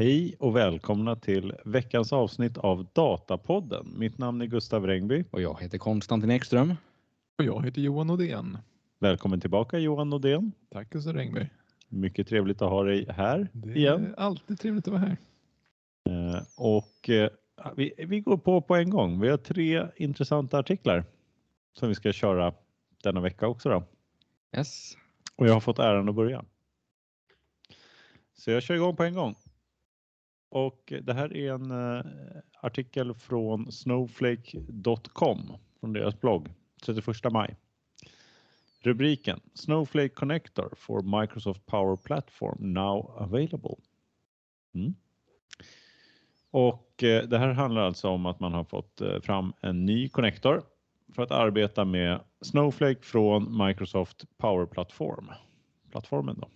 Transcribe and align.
Hej 0.00 0.36
och 0.38 0.56
välkomna 0.56 1.16
till 1.16 1.54
veckans 1.64 2.12
avsnitt 2.12 2.58
av 2.58 2.86
Datapodden. 2.92 3.94
Mitt 3.98 4.18
namn 4.18 4.40
är 4.42 4.46
Gustav 4.46 4.86
Rengby. 4.86 5.24
Och 5.30 5.42
jag 5.42 5.60
heter 5.60 5.78
Konstantin 5.78 6.30
Ekström. 6.30 6.74
Och 7.38 7.44
jag 7.44 7.64
heter 7.64 7.80
Johan 7.80 8.06
Nordén. 8.06 8.58
Välkommen 8.98 9.40
tillbaka 9.40 9.78
Johan 9.78 10.10
Nordén. 10.10 10.52
Tack 10.70 10.90
Gustav 10.90 11.14
Rengberg. 11.14 11.50
Mycket 11.88 12.28
trevligt 12.28 12.62
att 12.62 12.70
ha 12.70 12.82
dig 12.82 13.06
här 13.08 13.48
Det 13.52 13.72
igen. 13.74 14.04
är 14.06 14.20
alltid 14.20 14.60
trevligt 14.60 14.88
att 14.88 14.92
vara 14.92 15.02
här. 15.02 15.16
Eh, 16.08 16.42
Och 16.56 17.08
eh, 17.10 17.30
vi, 17.76 17.92
vi 17.98 18.20
går 18.20 18.36
på 18.36 18.60
på 18.60 18.76
en 18.76 18.90
gång. 18.90 19.20
Vi 19.20 19.28
har 19.28 19.36
tre 19.36 19.86
intressanta 19.96 20.58
artiklar 20.58 21.04
som 21.72 21.88
vi 21.88 21.94
ska 21.94 22.12
köra 22.12 22.54
denna 23.02 23.20
vecka 23.20 23.46
också. 23.46 23.68
Då. 23.68 23.84
Yes. 24.56 24.96
Och 25.36 25.46
jag 25.48 25.52
har 25.52 25.60
fått 25.60 25.78
äran 25.78 26.08
att 26.08 26.14
börja. 26.14 26.44
Så 28.34 28.50
jag 28.50 28.62
kör 28.62 28.74
igång 28.74 28.96
på 28.96 29.04
en 29.04 29.14
gång. 29.14 29.34
Och 30.50 30.92
det 31.02 31.12
här 31.12 31.36
är 31.36 31.52
en 31.52 31.70
eh, 31.70 32.04
artikel 32.60 33.14
från 33.14 33.72
snowflake.com 33.72 35.52
från 35.80 35.92
deras 35.92 36.20
blogg 36.20 36.48
31 36.82 37.32
maj. 37.32 37.56
Rubriken 38.82 39.40
Snowflake 39.54 40.08
Connector 40.08 40.72
for 40.76 41.20
Microsoft 41.20 41.66
Power 41.66 41.96
Platform 41.96 42.72
now 42.72 43.16
available. 43.18 43.76
Mm. 44.74 44.94
Och 46.50 47.02
eh, 47.02 47.24
det 47.24 47.38
här 47.38 47.52
handlar 47.52 47.82
alltså 47.82 48.08
om 48.08 48.26
att 48.26 48.40
man 48.40 48.52
har 48.52 48.64
fått 48.64 49.00
eh, 49.00 49.20
fram 49.20 49.52
en 49.60 49.86
ny 49.86 50.08
connector 50.08 50.62
för 51.14 51.22
att 51.22 51.30
arbeta 51.30 51.84
med 51.84 52.20
Snowflake 52.40 53.02
från 53.02 53.66
Microsoft 53.66 54.24
Power 54.38 54.66
Platform. 54.66 55.30
Plattformen 55.90 56.38
då. 56.40 56.48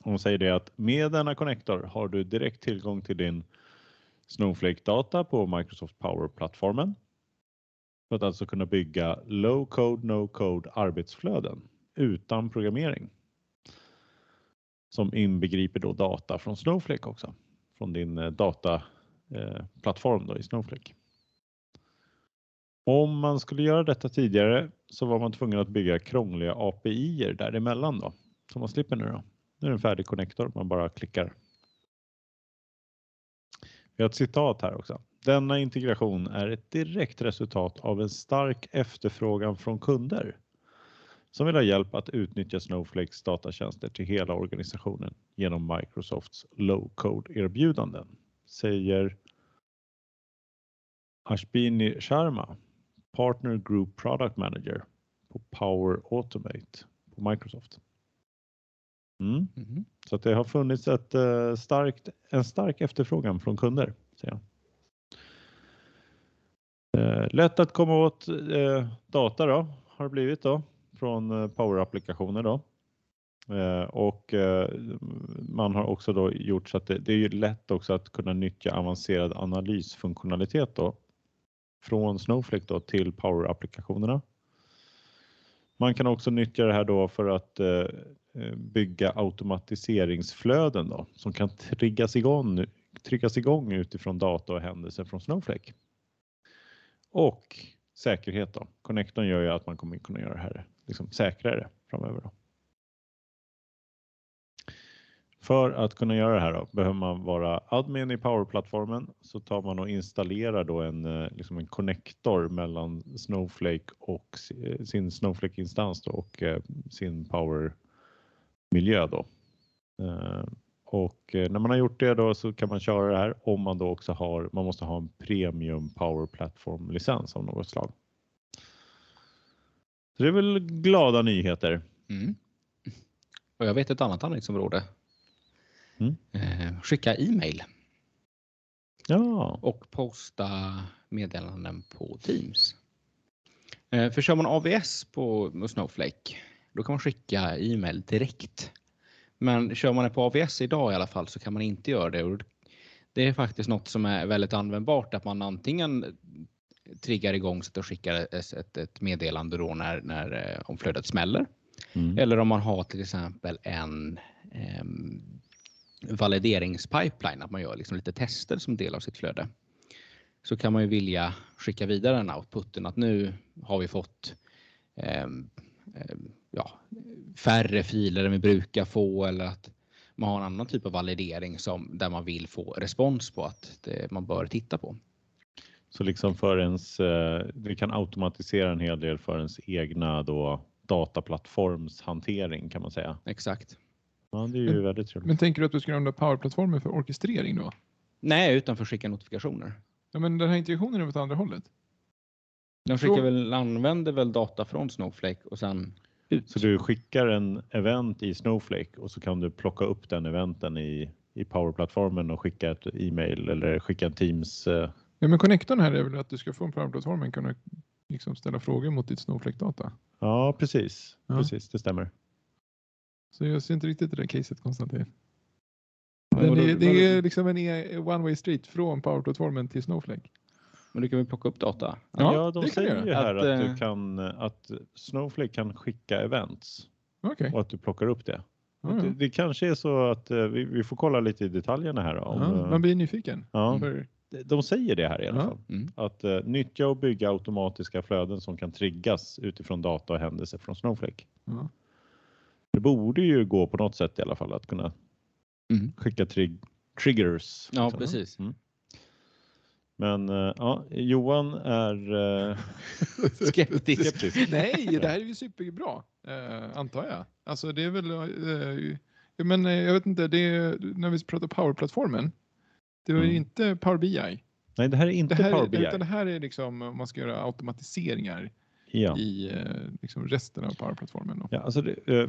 Hon 0.00 0.18
säger 0.18 0.38
det 0.38 0.50
att 0.50 0.78
med 0.78 1.12
denna 1.12 1.34
connector 1.34 1.82
har 1.82 2.08
du 2.08 2.24
direkt 2.24 2.62
tillgång 2.62 3.02
till 3.02 3.16
din 3.16 3.44
Snowflake-data 4.26 5.24
på 5.24 5.46
Microsoft 5.46 5.98
Power-plattformen. 5.98 6.94
För 8.08 8.16
att 8.16 8.22
alltså 8.22 8.46
kunna 8.46 8.66
bygga 8.66 9.18
low 9.26 9.66
code, 9.66 10.06
no 10.06 10.28
code 10.28 10.70
arbetsflöden 10.74 11.68
utan 11.94 12.50
programmering. 12.50 13.10
Som 14.88 15.14
inbegriper 15.14 15.80
då 15.80 15.92
data 15.92 16.38
från 16.38 16.56
Snowflake 16.56 17.08
också. 17.08 17.34
Från 17.78 17.92
din 17.92 18.18
eh, 18.18 18.30
dataplattform 18.30 20.22
eh, 20.22 20.28
då 20.28 20.36
i 20.36 20.42
Snowflake. 20.42 20.94
Om 22.84 23.18
man 23.18 23.40
skulle 23.40 23.62
göra 23.62 23.82
detta 23.82 24.08
tidigare 24.08 24.70
så 24.86 25.06
var 25.06 25.18
man 25.18 25.32
tvungen 25.32 25.58
att 25.58 25.68
bygga 25.68 25.98
krångliga 25.98 26.54
API-er 26.54 27.32
däremellan 27.32 28.00
då. 28.00 28.12
Som 28.52 28.60
man 28.60 28.68
slipper 28.68 28.96
nu 28.96 29.04
då. 29.04 29.22
Nu 29.58 29.68
är 29.68 29.70
det 29.70 29.74
en 29.74 29.80
färdig 29.80 30.06
connector, 30.06 30.52
man 30.54 30.68
bara 30.68 30.88
klickar. 30.88 31.32
Vi 33.96 34.02
har 34.04 34.08
ett 34.08 34.14
citat 34.14 34.62
här 34.62 34.74
också. 34.74 35.02
Denna 35.24 35.58
integration 35.58 36.26
är 36.26 36.48
ett 36.48 36.70
direkt 36.70 37.22
resultat 37.22 37.80
av 37.80 38.00
en 38.00 38.08
stark 38.08 38.68
efterfrågan 38.72 39.56
från 39.56 39.78
kunder 39.78 40.36
som 41.30 41.46
vill 41.46 41.54
ha 41.54 41.62
hjälp 41.62 41.94
att 41.94 42.08
utnyttja 42.08 42.60
Snowflakes 42.60 43.22
datatjänster 43.22 43.88
till 43.88 44.06
hela 44.06 44.34
organisationen 44.34 45.14
genom 45.36 45.76
Microsofts 45.76 46.46
low 46.56 46.90
code 46.94 47.32
erbjudanden, 47.40 48.16
säger 48.46 49.16
Ashbini 51.22 52.00
Sharma, 52.00 52.56
Partner 53.12 53.56
Group 53.56 53.96
Product 53.96 54.36
Manager 54.36 54.84
på 55.28 55.38
Power 55.50 56.00
Automate 56.10 56.84
på 57.14 57.30
Microsoft. 57.30 57.80
Mm. 59.20 59.48
Mhm. 59.54 59.84
Så 60.08 60.16
att 60.16 60.22
det 60.22 60.34
har 60.34 60.44
funnits 60.44 60.88
ett, 60.88 61.14
eh, 61.14 61.54
starkt, 61.54 62.08
en 62.30 62.44
stark 62.44 62.80
efterfrågan 62.80 63.40
från 63.40 63.56
kunder. 63.56 63.94
Jag. 64.20 64.40
Eh, 66.92 67.26
lätt 67.30 67.60
att 67.60 67.72
komma 67.72 67.96
åt 67.96 68.28
eh, 68.28 68.86
data 69.06 69.46
då, 69.46 69.66
har 69.86 70.04
det 70.04 70.10
blivit 70.10 70.42
då, 70.42 70.62
från 70.98 71.50
Power-applikationer. 71.50 72.42
Då. 72.42 72.60
Och 73.88 74.34
man 75.48 75.74
har 75.74 75.84
också 75.84 76.12
då 76.12 76.32
gjort 76.32 76.68
så 76.68 76.76
att 76.76 76.86
det, 76.86 76.98
det 76.98 77.12
är 77.12 77.16
ju 77.16 77.28
lätt 77.28 77.70
också 77.70 77.92
att 77.92 78.12
kunna 78.12 78.32
nyttja 78.32 78.76
avancerad 78.76 79.32
analysfunktionalitet 79.32 80.74
då, 80.74 80.96
från 81.82 82.18
Snowflake 82.18 82.64
då 82.68 82.80
till 82.80 83.12
Power-applikationerna. 83.12 84.20
Man 85.76 85.94
kan 85.94 86.06
också 86.06 86.30
nyttja 86.30 86.64
det 86.64 86.72
här 86.72 86.84
då 86.84 87.08
för 87.08 87.28
att 87.28 87.60
Eh, 88.38 88.56
bygga 88.56 89.12
automatiseringsflöden 89.16 90.88
då, 90.88 91.06
som 91.14 91.32
kan 91.32 91.48
triggas 91.48 92.16
igång, 92.16 92.64
triggas 93.02 93.36
igång 93.36 93.72
utifrån 93.72 94.18
data 94.18 94.52
och 94.52 94.60
händelser 94.60 95.04
från 95.04 95.20
Snowflake. 95.20 95.72
Och 97.10 97.56
säkerhet 97.94 98.54
då. 98.54 98.66
Connectorn 98.82 99.26
gör 99.26 99.42
ju 99.42 99.50
att 99.50 99.66
man 99.66 99.76
kommer 99.76 99.98
kunna 99.98 100.20
göra 100.20 100.34
det 100.34 100.40
här 100.40 100.66
liksom 100.86 101.10
säkrare 101.10 101.68
framöver. 101.90 102.20
Då. 102.20 102.32
För 105.40 105.70
att 105.70 105.94
kunna 105.94 106.16
göra 106.16 106.34
det 106.34 106.40
här 106.40 106.52
då, 106.52 106.68
behöver 106.72 106.94
man 106.94 107.22
vara 107.22 107.60
admin 107.68 108.10
i 108.10 108.18
Power-plattformen 108.18 109.10
så 109.20 109.40
tar 109.40 109.62
man 109.62 109.78
och 109.78 109.88
installerar 109.88 110.64
då 110.64 110.82
en, 110.82 111.04
eh, 111.04 111.30
liksom 111.30 111.58
en 111.58 111.66
connector 111.66 112.48
mellan 112.48 113.18
Snowflake 113.18 113.94
och 113.98 114.38
eh, 114.64 114.84
sin 114.84 115.10
Snowflake-instans 115.10 116.06
och 116.06 116.42
sin 116.90 117.24
Power 117.24 117.72
Power-miljö 118.70 119.06
då. 119.06 119.26
Eh, 120.02 120.44
Och 120.84 121.34
eh, 121.34 121.50
när 121.50 121.58
man 121.58 121.70
har 121.70 121.78
gjort 121.78 122.00
det 122.00 122.14
då 122.14 122.34
så 122.34 122.52
kan 122.52 122.68
man 122.68 122.80
köra 122.80 123.12
det 123.12 123.18
här 123.18 123.34
om 123.48 123.60
man 123.60 123.78
då 123.78 123.88
också 123.88 124.12
har, 124.12 124.50
man 124.52 124.64
måste 124.64 124.84
ha 124.84 124.96
en 124.96 125.08
premium 125.08 125.90
Power 125.94 126.26
Platform 126.26 126.90
licens 126.90 127.36
av 127.36 127.44
något 127.44 127.68
slag. 127.68 127.92
Så 130.16 130.22
det 130.22 130.28
är 130.28 130.32
väl 130.32 130.58
glada 130.60 131.22
nyheter. 131.22 131.80
Mm. 132.08 132.34
Och 133.58 133.66
jag 133.66 133.74
vet 133.74 133.90
ett 133.90 134.00
annat 134.00 134.24
användningsområde. 134.24 134.82
Mm. 135.98 136.16
Eh, 136.32 136.80
skicka 136.82 137.14
e-mail 137.14 137.62
Ja, 139.08 139.58
och 139.62 139.90
posta 139.90 140.48
meddelanden 141.08 141.82
på 141.98 142.18
Teams. 142.22 142.74
Eh, 143.90 144.12
för 144.12 144.22
kör 144.22 144.34
man 144.34 144.46
AVS 144.46 145.04
på 145.04 145.52
Snowflake, 145.68 146.36
då 146.78 146.84
kan 146.84 146.92
man 146.92 147.00
skicka 147.00 147.58
e-mail 147.58 148.00
direkt. 148.00 148.72
Men 149.38 149.74
kör 149.74 149.92
man 149.92 150.04
det 150.04 150.10
på 150.10 150.22
AVS 150.22 150.60
idag 150.60 150.92
i 150.92 150.94
alla 150.94 151.06
fall 151.06 151.28
så 151.28 151.38
kan 151.38 151.52
man 151.52 151.62
inte 151.62 151.90
göra 151.90 152.10
det. 152.10 152.44
Det 153.12 153.26
är 153.26 153.32
faktiskt 153.32 153.68
något 153.68 153.88
som 153.88 154.04
är 154.04 154.26
väldigt 154.26 154.52
användbart 154.52 155.14
att 155.14 155.24
man 155.24 155.42
antingen 155.42 156.18
triggar 157.00 157.34
igång 157.34 157.62
så 157.62 157.68
att 157.68 157.74
det 157.74 157.82
skickar 157.82 158.14
ett, 158.34 158.76
ett, 158.76 159.00
meddelande 159.00 159.56
då 159.56 159.74
när, 159.74 160.00
när 160.00 160.32
eh, 160.32 160.62
om 160.70 160.78
flödet 160.78 161.06
smäller. 161.06 161.46
mm. 161.92 162.18
Eller 162.18 162.38
om 162.38 162.48
man 162.48 162.60
har 162.60 162.84
till 162.84 163.00
exempel 163.00 163.58
en 163.62 164.18
em, 164.52 165.22
valideringspipeline, 166.02 167.42
att 167.42 167.50
man 167.50 167.60
gör 167.60 167.76
liksom 167.76 167.96
lite 167.96 168.12
tester 168.12 168.58
som 168.58 168.76
del 168.76 168.94
av 168.94 169.00
sitt 169.00 169.16
flöde. 169.16 169.48
Så 170.42 170.56
kan 170.56 170.72
man 170.72 170.82
ju 170.82 170.88
vilja 170.88 171.34
skicka 171.56 171.86
vidare 171.86 172.16
den 172.16 172.30
outputen 172.30 172.86
att 172.86 172.96
nu 172.96 173.34
har 173.62 173.78
vi 173.78 173.88
fått 173.88 174.34
em, 174.96 175.50
ja, 176.58 176.70
färre 177.36 177.82
filer 177.82 178.24
än 178.24 178.32
vi 178.32 178.38
brukar 178.38 178.84
få 178.84 179.24
eller 179.24 179.44
att 179.44 179.70
man 180.14 180.28
har 180.30 180.36
en 180.38 180.44
annan 180.46 180.66
typ 180.66 180.86
av 180.86 180.92
validering 180.92 181.58
som, 181.58 181.90
där 181.98 182.10
man 182.10 182.24
vill 182.24 182.48
få 182.48 182.72
respons 182.72 183.30
på 183.30 183.44
att 183.44 183.78
det, 183.84 184.10
man 184.10 184.26
bör 184.26 184.46
titta 184.46 184.78
på. 184.78 184.96
Så 185.90 186.04
liksom 186.04 186.34
för 186.34 186.58
ens, 186.60 187.00
eh, 187.00 187.46
vi 187.54 187.76
kan 187.76 187.92
automatisera 187.92 188.72
en 188.72 188.80
hel 188.80 189.00
del 189.00 189.18
för 189.18 189.36
ens 189.36 189.60
egna 189.66 190.22
då 190.22 190.60
dataplattformshantering 190.82 192.68
kan 192.68 192.82
man 192.82 192.90
säga. 192.90 193.18
Exakt. 193.24 193.76
Ja, 194.30 194.46
det 194.52 194.58
är 194.58 194.62
ju 194.62 194.72
Men- 194.74 194.82
väldigt 194.84 195.08
trevligt. 195.08 195.26
Men 195.28 195.36
tänker 195.36 195.60
du 195.62 195.66
att 195.66 195.72
du 195.72 195.80
ska 195.80 195.92
använda 195.94 196.12
Power-plattformen 196.12 196.80
för 196.80 196.90
orkestrering 196.90 197.56
då? 197.56 197.72
Nej, 198.20 198.56
utan 198.56 198.76
för 198.76 198.82
att 198.84 198.88
skicka 198.88 199.08
notifikationer. 199.08 199.72
Ja, 200.12 200.18
men 200.18 200.38
den 200.38 200.48
här 200.48 200.56
integrationen 200.56 201.00
är 201.00 201.08
åt 201.08 201.16
andra 201.16 201.36
hållet. 201.36 201.64
De 202.84 202.98
skickar 202.98 203.16
Så- 203.16 203.22
väl, 203.22 203.52
använder 203.54 204.12
väl 204.12 204.32
data 204.32 204.64
från 204.64 204.90
Snowflake 204.90 205.40
och 205.44 205.58
sen 205.58 205.94
ut. 206.30 206.50
Så 206.50 206.58
du 206.58 206.78
skickar 206.78 207.26
en 207.26 207.62
event 207.70 208.22
i 208.22 208.34
Snowflake 208.34 209.00
och 209.00 209.10
så 209.10 209.20
kan 209.20 209.40
du 209.40 209.50
plocka 209.50 209.84
upp 209.84 210.08
den 210.08 210.26
eventen 210.26 210.76
i, 210.78 211.10
i 211.34 211.44
Power-plattformen 211.44 212.30
och 212.30 212.40
skicka 212.40 212.70
ett 212.70 212.86
e-mail 212.94 213.48
eller 213.48 213.78
skicka 213.78 214.06
en 214.06 214.12
Teams. 214.12 214.66
eh, 214.66 214.90
Ja, 215.18 215.28
men 215.28 215.38
connectorn 215.38 215.80
här 215.80 215.92
är 215.92 216.02
väl 216.02 216.18
att 216.18 216.28
du 216.30 216.38
ska 216.38 216.52
från 216.52 216.72
Power-plattformen 216.72 217.32
kunna 217.32 217.54
liksom 218.08 218.36
ställa 218.36 218.60
frågor 218.60 218.90
mot 218.90 219.08
ditt 219.08 219.18
Snowflake-data. 219.20 219.92
Ja, 220.20 220.52
precis. 220.58 221.16
Ja. 221.26 221.36
Precis, 221.38 221.68
det 221.68 221.78
stämmer. 221.78 222.10
Så 223.30 223.44
jag 223.46 223.62
ser 223.62 223.74
inte 223.74 223.86
riktigt 223.86 224.10
det 224.10 224.16
där 224.16 224.26
caset 224.26 224.60
Konstantin. 224.60 225.00
Är, 226.36 226.42
det 226.42 226.48
vadå- 226.48 226.60
är 226.98 227.22
liksom 227.22 227.46
en 227.46 227.58
e- 227.58 227.98
one 227.98 228.18
way 228.24 228.36
street 228.36 228.66
från 228.66 229.02
Power-plattformen 229.02 229.68
till 229.68 229.82
Snowflake. 229.82 230.28
Men 230.98 231.02
du 231.02 231.08
kan 231.08 231.18
väl 231.18 231.26
plocka 231.26 231.48
upp 231.48 231.58
data? 231.60 231.98
Ja, 232.12 232.34
Ja, 232.34 232.50
de 232.50 232.68
säger 232.68 233.06
ju 233.06 233.12
här 233.14 233.34
Att, 233.34 233.46
att, 233.46 233.60
du 233.70 233.76
kan, 233.76 234.18
att 234.18 234.70
Snowflake 234.94 235.48
kan 235.52 235.74
skicka 235.74 236.20
events 236.20 236.86
Okej. 237.22 237.50
och 237.54 237.60
att 237.60 237.68
du 237.68 237.78
plockar 237.78 238.06
upp 238.06 238.24
det. 238.24 238.40
Ja, 238.82 238.88
Det, 238.88 239.10
det 239.10 239.30
kanske 239.30 239.68
är 239.68 239.74
så 239.74 240.10
att 240.10 240.30
eh, 240.30 240.38
vi, 240.38 240.64
vi 240.64 240.84
får 240.84 240.96
kolla 240.96 241.20
lite 241.20 241.44
i 241.44 241.48
detaljerna 241.48 242.02
här. 242.02 242.16
Om, 242.16 242.40
Ja, 242.42 242.64
eh, 242.64 242.70
man 242.70 242.82
blir 242.82 242.94
nyfiken. 242.94 243.46
ja, 243.52 243.78
För, 243.78 244.06
de 244.44 244.62
säger 244.62 244.96
det 244.96 245.08
här 245.08 245.22
i 245.22 245.28
alla 245.28 245.40
fall. 245.42 245.58
Mm. 245.68 245.88
Att 245.94 246.24
eh, 246.24 246.40
nyttja 246.44 246.88
och 246.88 246.96
bygga 246.96 247.30
automatiska 247.30 248.02
flöden 248.02 248.40
som 248.40 248.56
kan 248.56 248.72
triggas 248.72 249.38
utifrån 249.38 249.82
data 249.82 250.12
och 250.12 250.18
händelser 250.18 250.58
från 250.58 250.76
Snowflake. 250.76 251.24
ja. 251.44 251.68
Det 252.70 252.80
borde 252.80 253.22
ju 253.22 253.44
gå 253.44 253.66
på 253.66 253.76
något 253.76 253.94
sätt 253.94 254.18
i 254.18 254.22
alla 254.22 254.36
fall 254.36 254.52
att 254.52 254.66
kunna 254.66 254.92
Mm. 255.70 255.92
skicka 255.96 256.24
trig- 256.26 256.58
triggers. 257.02 257.68
Ja, 257.72 257.84
liksom. 257.84 257.98
precis. 258.00 258.38
Men 260.00 260.28
eh, 260.28 260.52
ja, 260.56 260.84
Johan 260.90 261.54
är 261.54 262.14
eh, 262.50 262.56
Skeptisk. 263.50 264.02
skeptisk. 264.06 264.50
Nej, 264.52 264.98
det 265.02 265.08
här 265.08 265.20
är 265.20 265.24
ju 265.24 265.34
superbra, 265.44 266.02
eh, 266.28 266.78
antar 266.78 267.04
jag. 267.06 267.24
Alltså 267.44 267.72
det 267.72 267.82
är 267.84 267.90
väl, 267.90 268.10
eh, 268.10 268.96
ja, 269.36 269.44
men 269.44 269.66
eh, 269.66 269.72
jag 269.72 269.92
vet 269.94 270.06
inte, 270.06 270.28
det 270.28 270.38
är, 270.38 270.78
när 270.98 271.10
vi 271.10 271.24
pratar 271.24 271.46
Power-plattformen, 271.48 272.32
det 273.06 273.12
var 273.12 273.20
ju 273.20 273.24
Mm. 273.26 273.36
inte 273.36 273.76
Power 273.76 273.98
BI. 273.98 274.42
Nej, 274.78 274.88
det 274.88 274.96
här 274.96 275.06
är 275.06 275.10
inte 275.10 275.34
Det 275.34 275.42
här, 275.42 275.50
Power 275.52 275.64
är- 275.66 275.68
BI. 275.70 275.86
utan 275.86 276.00
det 276.00 276.06
här 276.06 276.26
är 276.26 276.40
liksom 276.40 276.82
om 276.82 276.96
man 276.96 277.06
ska 277.06 277.20
göra 277.20 277.44
automatiseringar 277.44 278.50
Ja. 278.90 279.16
i 279.18 279.50
eh, 279.52 279.58
liksom 280.02 280.28
resten 280.28 280.64
av 280.64 280.70
Power-plattformen. 280.70 281.42
Ja, 281.50 281.58
alltså 281.60 281.82
det, 281.82 282.08
eh, 282.08 282.28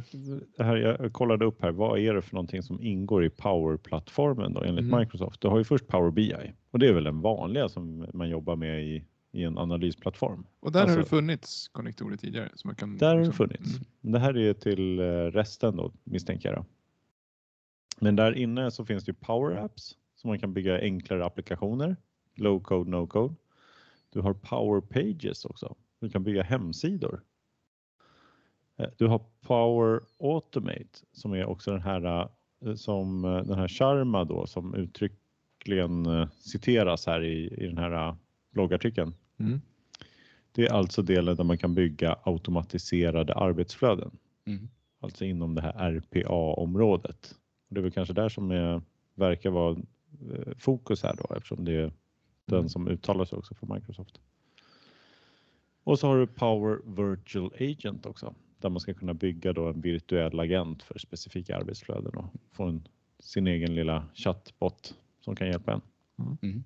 det 0.56 0.64
här, 0.64 0.76
jag 0.76 1.12
kollade 1.12 1.44
upp 1.44 1.62
här, 1.62 1.70
vad 1.72 1.98
är 1.98 2.14
det 2.14 2.22
för 2.22 2.34
någonting 2.34 2.62
som 2.62 2.82
ingår 2.82 3.24
i 3.24 3.30
Power-plattformen 3.30 4.52
då, 4.52 4.62
enligt 4.62 4.84
Mm. 4.84 4.98
Microsoft? 5.00 5.40
Du 5.40 5.48
har 5.48 5.58
ju 5.58 5.64
först 5.64 5.86
Power 5.86 6.10
BI 6.10 6.34
och 6.70 6.78
det 6.78 6.88
är 6.88 6.92
väl 6.92 7.04
den 7.04 7.20
vanliga 7.20 7.68
som 7.68 8.06
man 8.14 8.28
jobbar 8.28 8.56
med 8.56 8.84
i, 8.84 9.04
i 9.32 9.42
en 9.44 9.58
analysplattform. 9.58 10.46
Och 10.60 10.72
där 10.72 10.80
har 10.80 10.86
Alltså- 10.86 11.00
det 11.00 11.06
funnits 11.06 11.68
konnektorer 11.68 12.16
tidigare. 12.16 12.48
Så 12.54 12.68
man 12.68 12.74
kan, 12.74 12.96
Där 12.98 13.08
har 13.08 13.14
det 13.16 13.24
liksom- 13.26 13.46
funnits. 13.48 13.74
Mm. 13.76 14.12
Det 14.12 14.18
här 14.18 14.36
är 14.36 14.52
till 14.54 14.98
eh, 14.98 15.04
resten 15.04 15.76
då, 15.76 15.92
misstänker 16.04 16.52
jag. 16.52 16.64
Men 18.00 18.16
där 18.16 18.32
inne 18.36 18.70
så 18.70 18.84
finns 18.84 19.04
det 19.04 19.12
Power 19.14 19.56
Apps 19.64 19.96
som 20.16 20.28
man 20.28 20.38
kan 20.38 20.52
bygga 20.52 20.80
enklare 20.80 21.24
applikationer. 21.24 21.96
Low 22.36 22.60
code, 22.60 22.90
no 22.90 23.06
code. 23.06 23.34
Du 24.12 24.20
har 24.20 24.32
Power 24.34 24.80
Pages 24.80 25.44
också. 25.44 25.76
Du 26.00 26.10
kan 26.10 26.22
bygga 26.24 26.42
hemsidor. 26.42 27.20
Eh, 28.76 28.88
Du 28.98 29.06
har 29.06 29.20
Power 29.40 30.00
Automate 30.18 30.98
som 31.12 31.32
är 31.32 31.44
också 31.44 31.70
den 31.70 31.82
här 31.82 32.28
eh, 32.64 32.74
som 32.74 33.24
eh, 33.24 33.42
den 33.44 33.58
här 33.58 33.68
Sharma 33.68 34.24
då 34.24 34.46
som 34.46 34.74
uttryckligen 34.74 36.28
citeras 36.30 37.06
här 37.06 37.24
i, 37.24 37.54
i 37.64 37.66
den 37.66 37.78
här 37.78 38.16
bloggartikeln. 38.50 39.14
Mm. 39.38 39.60
Det 40.52 40.66
är 40.66 40.72
alltså 40.72 41.02
delen 41.02 41.36
där 41.36 41.44
man 41.44 41.58
kan 41.58 41.74
bygga 41.74 42.18
automatiserade 42.24 43.34
arbetsflöden, 43.34 44.10
Mm. 44.46 44.68
alltså 45.00 45.24
inom 45.24 45.54
det 45.54 45.60
här 45.62 45.72
RPA-området. 45.92 47.34
Det 47.68 47.78
är 47.80 47.82
väl 47.82 47.92
kanske 47.92 48.14
där 48.14 48.28
som 48.28 48.50
är, 48.50 48.82
verkar 49.14 49.50
vara 49.50 49.76
fokus 50.58 51.02
här 51.02 51.14
då 51.16 51.34
eftersom 51.34 51.64
det 51.64 51.72
är 51.72 51.92
den 52.44 52.58
Mm. 52.58 52.68
som 52.68 52.88
uttalar 52.88 53.24
sig 53.24 53.38
också 53.38 53.54
för 53.54 53.74
Microsoft. 53.74 54.20
Och 55.90 55.98
så 55.98 56.06
har 56.06 56.18
du 56.18 56.26
Power 56.26 56.78
Virtual 56.84 57.52
Agent 57.60 58.06
också 58.06 58.34
där 58.58 58.68
man 58.68 58.80
ska 58.80 58.94
kunna 58.94 59.14
bygga 59.14 59.52
då 59.52 59.68
en 59.68 59.80
virtuell 59.80 60.40
agent 60.40 60.82
för 60.82 60.98
specifika 60.98 61.56
arbetsflöden 61.56 62.14
och 62.14 62.24
få 62.52 62.64
en, 62.64 62.88
sin 63.18 63.46
egen 63.46 63.74
lilla 63.74 64.08
chatbot 64.14 64.94
som 65.20 65.36
kan 65.36 65.46
hjälpa 65.46 65.72
en. 65.72 65.80
Mm. 66.42 66.64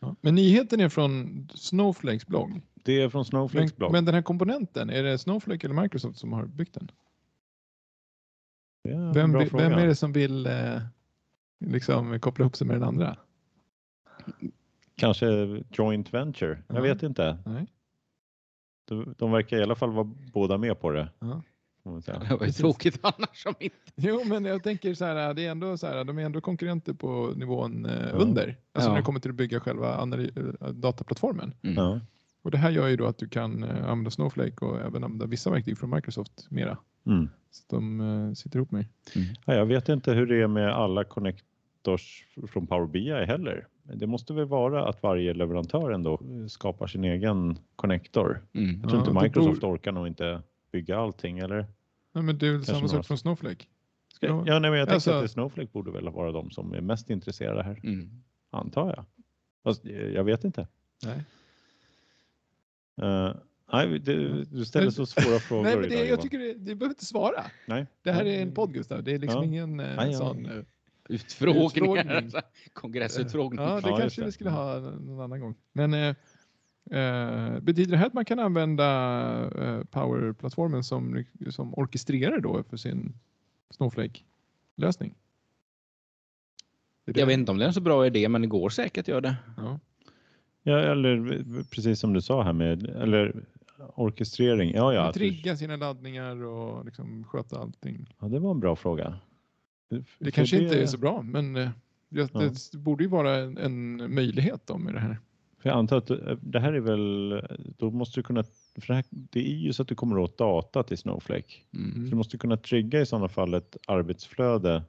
Ja. 0.00 0.16
Men 0.20 0.34
nyheten 0.34 0.80
är 0.80 0.88
från 0.88 1.48
Snowflakes 1.54 2.26
blogg. 2.26 2.60
Det 2.74 3.02
är 3.02 3.08
från 3.08 3.18
Men, 3.18 3.24
Snowflakes 3.24 3.76
blogg. 3.76 3.92
men 3.92 4.04
den 4.04 4.14
här 4.14 4.22
komponenten, 4.22 4.90
är 4.90 5.02
det 5.02 5.18
Snowflake 5.18 5.66
eller 5.66 5.82
Microsoft 5.82 6.18
som 6.18 6.32
har 6.32 6.46
byggt 6.46 6.74
den? 6.74 6.90
En 8.82 9.12
Vem, 9.12 9.32
vem 9.32 9.72
är 9.72 9.86
det 9.86 9.96
som 9.96 10.12
vill 10.12 10.46
eh, 10.46 10.80
liksom 11.58 12.20
koppla 12.20 12.42
ihop 12.42 12.56
sig 12.56 12.66
med 12.66 12.76
den 12.76 12.88
andra? 12.88 13.16
Kanske 14.98 15.26
joint 15.70 16.14
venture. 16.14 16.62
Jag 16.68 16.76
Ja. 16.76 16.80
vet 16.82 17.02
inte. 17.02 17.38
Nej. 17.46 17.66
De, 18.88 19.14
de 19.18 19.32
verkar 19.32 19.56
i 19.58 19.62
alla 19.62 19.74
fall 19.74 19.92
vara 19.92 20.04
båda 20.32 20.58
med 20.58 20.80
på 20.80 20.90
det. 20.90 21.08
Säga. 22.04 22.18
Det 22.18 22.36
var 22.36 22.46
ju 22.46 22.52
tråkigt 22.52 22.98
annars 23.02 23.46
om 23.46 23.54
inte. 23.60 23.76
Jo, 23.96 24.24
men 24.24 24.44
jag 24.44 24.62
tänker 24.62 24.94
så 24.94 25.04
här, 25.04 25.34
det 25.34 25.46
är 25.46 25.50
ändå 25.50 25.76
så 25.78 25.86
här, 25.86 26.04
de 26.04 26.18
är 26.18 26.22
ändå 26.22 26.40
konkurrenter 26.40 26.92
på 26.92 27.32
nivån 27.36 27.86
eh, 27.86 28.20
under. 28.20 28.56
Alltså 28.72 28.88
Ja. 28.88 28.88
när 28.88 28.96
det 28.96 29.02
kommer 29.02 29.20
till 29.20 29.30
att 29.30 29.34
bygga 29.36 29.60
själva 29.60 29.96
analy- 30.04 30.54
eh, 30.60 30.68
dataplattformen. 30.68 31.54
Mm. 31.62 32.00
Och 32.42 32.50
det 32.50 32.58
här 32.58 32.70
gör 32.70 32.88
ju 32.88 32.96
då 32.96 33.06
att 33.06 33.18
du 33.18 33.28
kan 33.28 33.62
eh, 33.64 33.70
använda 33.88 34.10
Snowflake 34.10 34.64
och 34.64 34.80
även 34.80 35.04
använda 35.04 35.26
vissa 35.26 35.50
verktyg 35.50 35.78
från 35.78 35.90
Microsoft 35.90 36.46
mera. 36.50 36.78
Mm. 37.06 37.28
Så 37.50 37.64
de 37.76 38.00
eh, 38.00 38.32
sitter 38.34 38.56
ihop 38.58 38.70
med. 38.70 38.84
Ja, 39.44 39.54
jag 39.54 39.66
vet 39.66 39.88
inte 39.88 40.12
hur 40.12 40.26
det 40.26 40.42
är 40.42 40.46
med 40.48 40.68
alla 40.74 41.04
connectors 41.04 42.24
från 42.48 42.66
Power 42.66 42.86
BI 42.86 43.10
heller. 43.26 43.66
Det 43.94 44.06
måste 44.06 44.32
väl 44.34 44.44
vara 44.44 44.88
att 44.88 45.02
varje 45.02 45.34
leverantör 45.34 45.90
ändå 45.90 46.20
skapar 46.48 46.86
sin 46.86 47.04
egen 47.04 47.58
connector. 47.76 48.42
Mm. 48.52 48.80
Jag 48.80 48.90
tror 48.90 49.02
Ja, 49.02 49.08
inte 49.10 49.22
Microsoft 49.24 49.60
bor- 49.60 49.74
orkar 49.74 49.92
nog 49.92 50.06
inte 50.06 50.42
bygga 50.72 50.98
allting 50.98 51.38
eller? 51.38 51.66
Nej, 52.12 52.24
men 52.24 52.38
det 52.38 52.46
är 52.46 52.50
väl 52.52 52.64
Kanske 52.64 52.74
samma 52.74 52.88
sak 52.88 53.06
från 53.06 53.18
Snowflake. 53.18 53.66
Ska 54.14 54.26
Ja, 54.26 54.58
nej, 54.58 54.70
men 54.70 54.72
jag 54.78 54.88
tänkte 54.88 54.94
Alltså- 54.94 55.24
att 55.24 55.30
Snowflake 55.30 55.68
borde 55.72 55.90
väl 55.90 56.08
vara 56.08 56.32
de 56.32 56.50
som 56.50 56.72
är 56.74 56.80
mest 56.80 57.10
intresserade 57.10 57.62
här, 57.62 57.80
Mm. 57.84 58.10
antar 58.50 58.86
jag. 58.96 59.04
Fast 59.64 59.84
eh, 59.86 59.92
jag 59.92 60.24
vet 60.24 60.44
inte. 60.44 60.66
Nej. 61.04 61.24
Uh, 63.02 63.34
nej, 63.72 63.98
du, 63.98 64.44
du 64.44 64.64
ställer 64.64 64.90
så 64.90 65.06
svåra 65.06 65.38
frågor 65.48 65.62
Nej, 65.62 65.72
men 65.76 65.82
det, 65.82 65.88
idag, 65.88 66.00
jag 66.00 66.08
Johan. 66.08 66.20
tycker 66.22 66.38
det, 66.38 66.52
det 66.54 66.74
behöver 66.74 66.86
inte 66.88 67.04
svara. 67.04 67.44
Nej. 67.66 67.86
Det 68.02 68.12
här 68.12 68.24
är 68.24 68.42
en 68.42 68.52
podd 68.54 68.72
Gustav. 68.74 69.02
Det 69.04 69.12
är 69.14 69.18
liksom 69.18 69.42
Ja. 69.42 69.46
ingen 69.48 69.80
eh, 69.80 69.96
Nej, 69.96 70.10
ja. 70.12 70.18
sån. 70.18 70.46
eh, 70.46 70.52
Utfrågningar. 71.08 72.22
Utfrågning. 72.22 72.42
Kongressutfrågning. 72.72 73.64
Ja, 73.64 73.80
det 73.80 73.88
Ja, 73.88 73.96
kanske 73.98 74.20
det. 74.20 74.26
vi 74.26 74.32
skulle 74.32 74.50
ha 74.50 74.80
någon 74.80 75.20
annan 75.20 75.40
gång. 75.40 75.54
Men 75.72 75.94
eh, 75.94 76.08
eh, 76.98 77.60
betyder 77.60 77.90
det 77.90 77.96
här 77.96 78.06
att 78.06 78.14
man 78.14 78.24
kan 78.24 78.38
använda 78.38 78.84
eh, 79.44 79.84
Power-plattformen 79.84 80.84
som, 80.84 81.24
som 81.50 81.74
orkestrerar 81.74 82.40
då 82.40 82.62
för 82.62 82.76
sin 82.76 83.14
Snowflake-lösning? 83.70 85.14
Jag 87.04 87.26
vet 87.26 87.38
inte 87.38 87.52
om 87.52 87.58
det 87.58 87.64
är 87.64 87.68
en 87.68 87.74
så 87.74 87.80
bra 87.80 88.06
idé, 88.06 88.28
men 88.28 88.42
det 88.42 88.48
går 88.48 88.68
säkert 88.68 89.02
att 89.04 89.08
göra 89.08 89.20
det. 89.20 89.36
Ja. 89.56 89.80
Ja, 90.62 90.78
eller 90.78 91.42
precis 91.70 92.00
som 92.00 92.12
du 92.12 92.20
sa 92.20 92.42
här 92.42 92.52
med 92.52 92.86
eller 92.86 93.44
orkestrering. 93.94 94.72
Ja, 94.74 94.92
ja. 94.94 95.12
Trigga 95.12 95.56
sina 95.56 95.76
laddningar 95.76 96.44
och 96.44 96.84
liksom 96.84 97.24
sköta 97.24 97.58
allting. 97.58 98.14
ja, 98.20 98.28
det 98.28 98.38
var 98.38 98.50
en 98.50 98.60
bra 98.60 98.76
fråga. 98.76 99.18
Det 100.18 100.30
kanske 100.30 100.62
inte 100.62 100.82
är 100.82 100.86
så 100.86 100.98
bra, 100.98 101.22
men 101.22 101.56
eh, 101.56 101.70
det, 102.08 102.30
Ja. 102.32 102.40
det 102.40 102.78
borde 102.78 103.04
ju 103.04 103.10
vara 103.10 103.36
en, 103.36 103.58
en 103.58 103.96
möjlighet 104.14 104.66
då 104.66 104.78
med 104.78 104.94
det 104.94 105.00
här. 105.00 105.18
För 105.58 105.68
jag 105.68 105.78
antar 105.78 105.96
att 105.96 106.10
eh, 106.10 106.16
det 106.40 106.60
här 106.60 106.72
är 106.72 106.80
väl, 106.80 107.42
då 107.78 107.90
måste 107.90 108.18
du 108.18 108.22
kunna, 108.22 108.42
för 108.74 108.86
det, 108.86 108.94
här, 108.94 109.04
det 109.10 109.50
är 109.50 109.56
ju 109.56 109.72
så 109.72 109.82
att 109.82 109.88
du 109.88 109.94
kommer 109.94 110.18
åt 110.18 110.38
data 110.38 110.82
till 110.82 110.98
Snowflake. 110.98 111.54
Mm. 111.74 112.04
Så 112.04 112.10
du 112.10 112.16
måste 112.16 112.38
kunna 112.38 112.56
trigga 112.56 113.00
i 113.00 113.06
sådana 113.06 113.28
fall 113.28 113.54
ett 113.54 113.76
arbetsflöde 113.86 114.82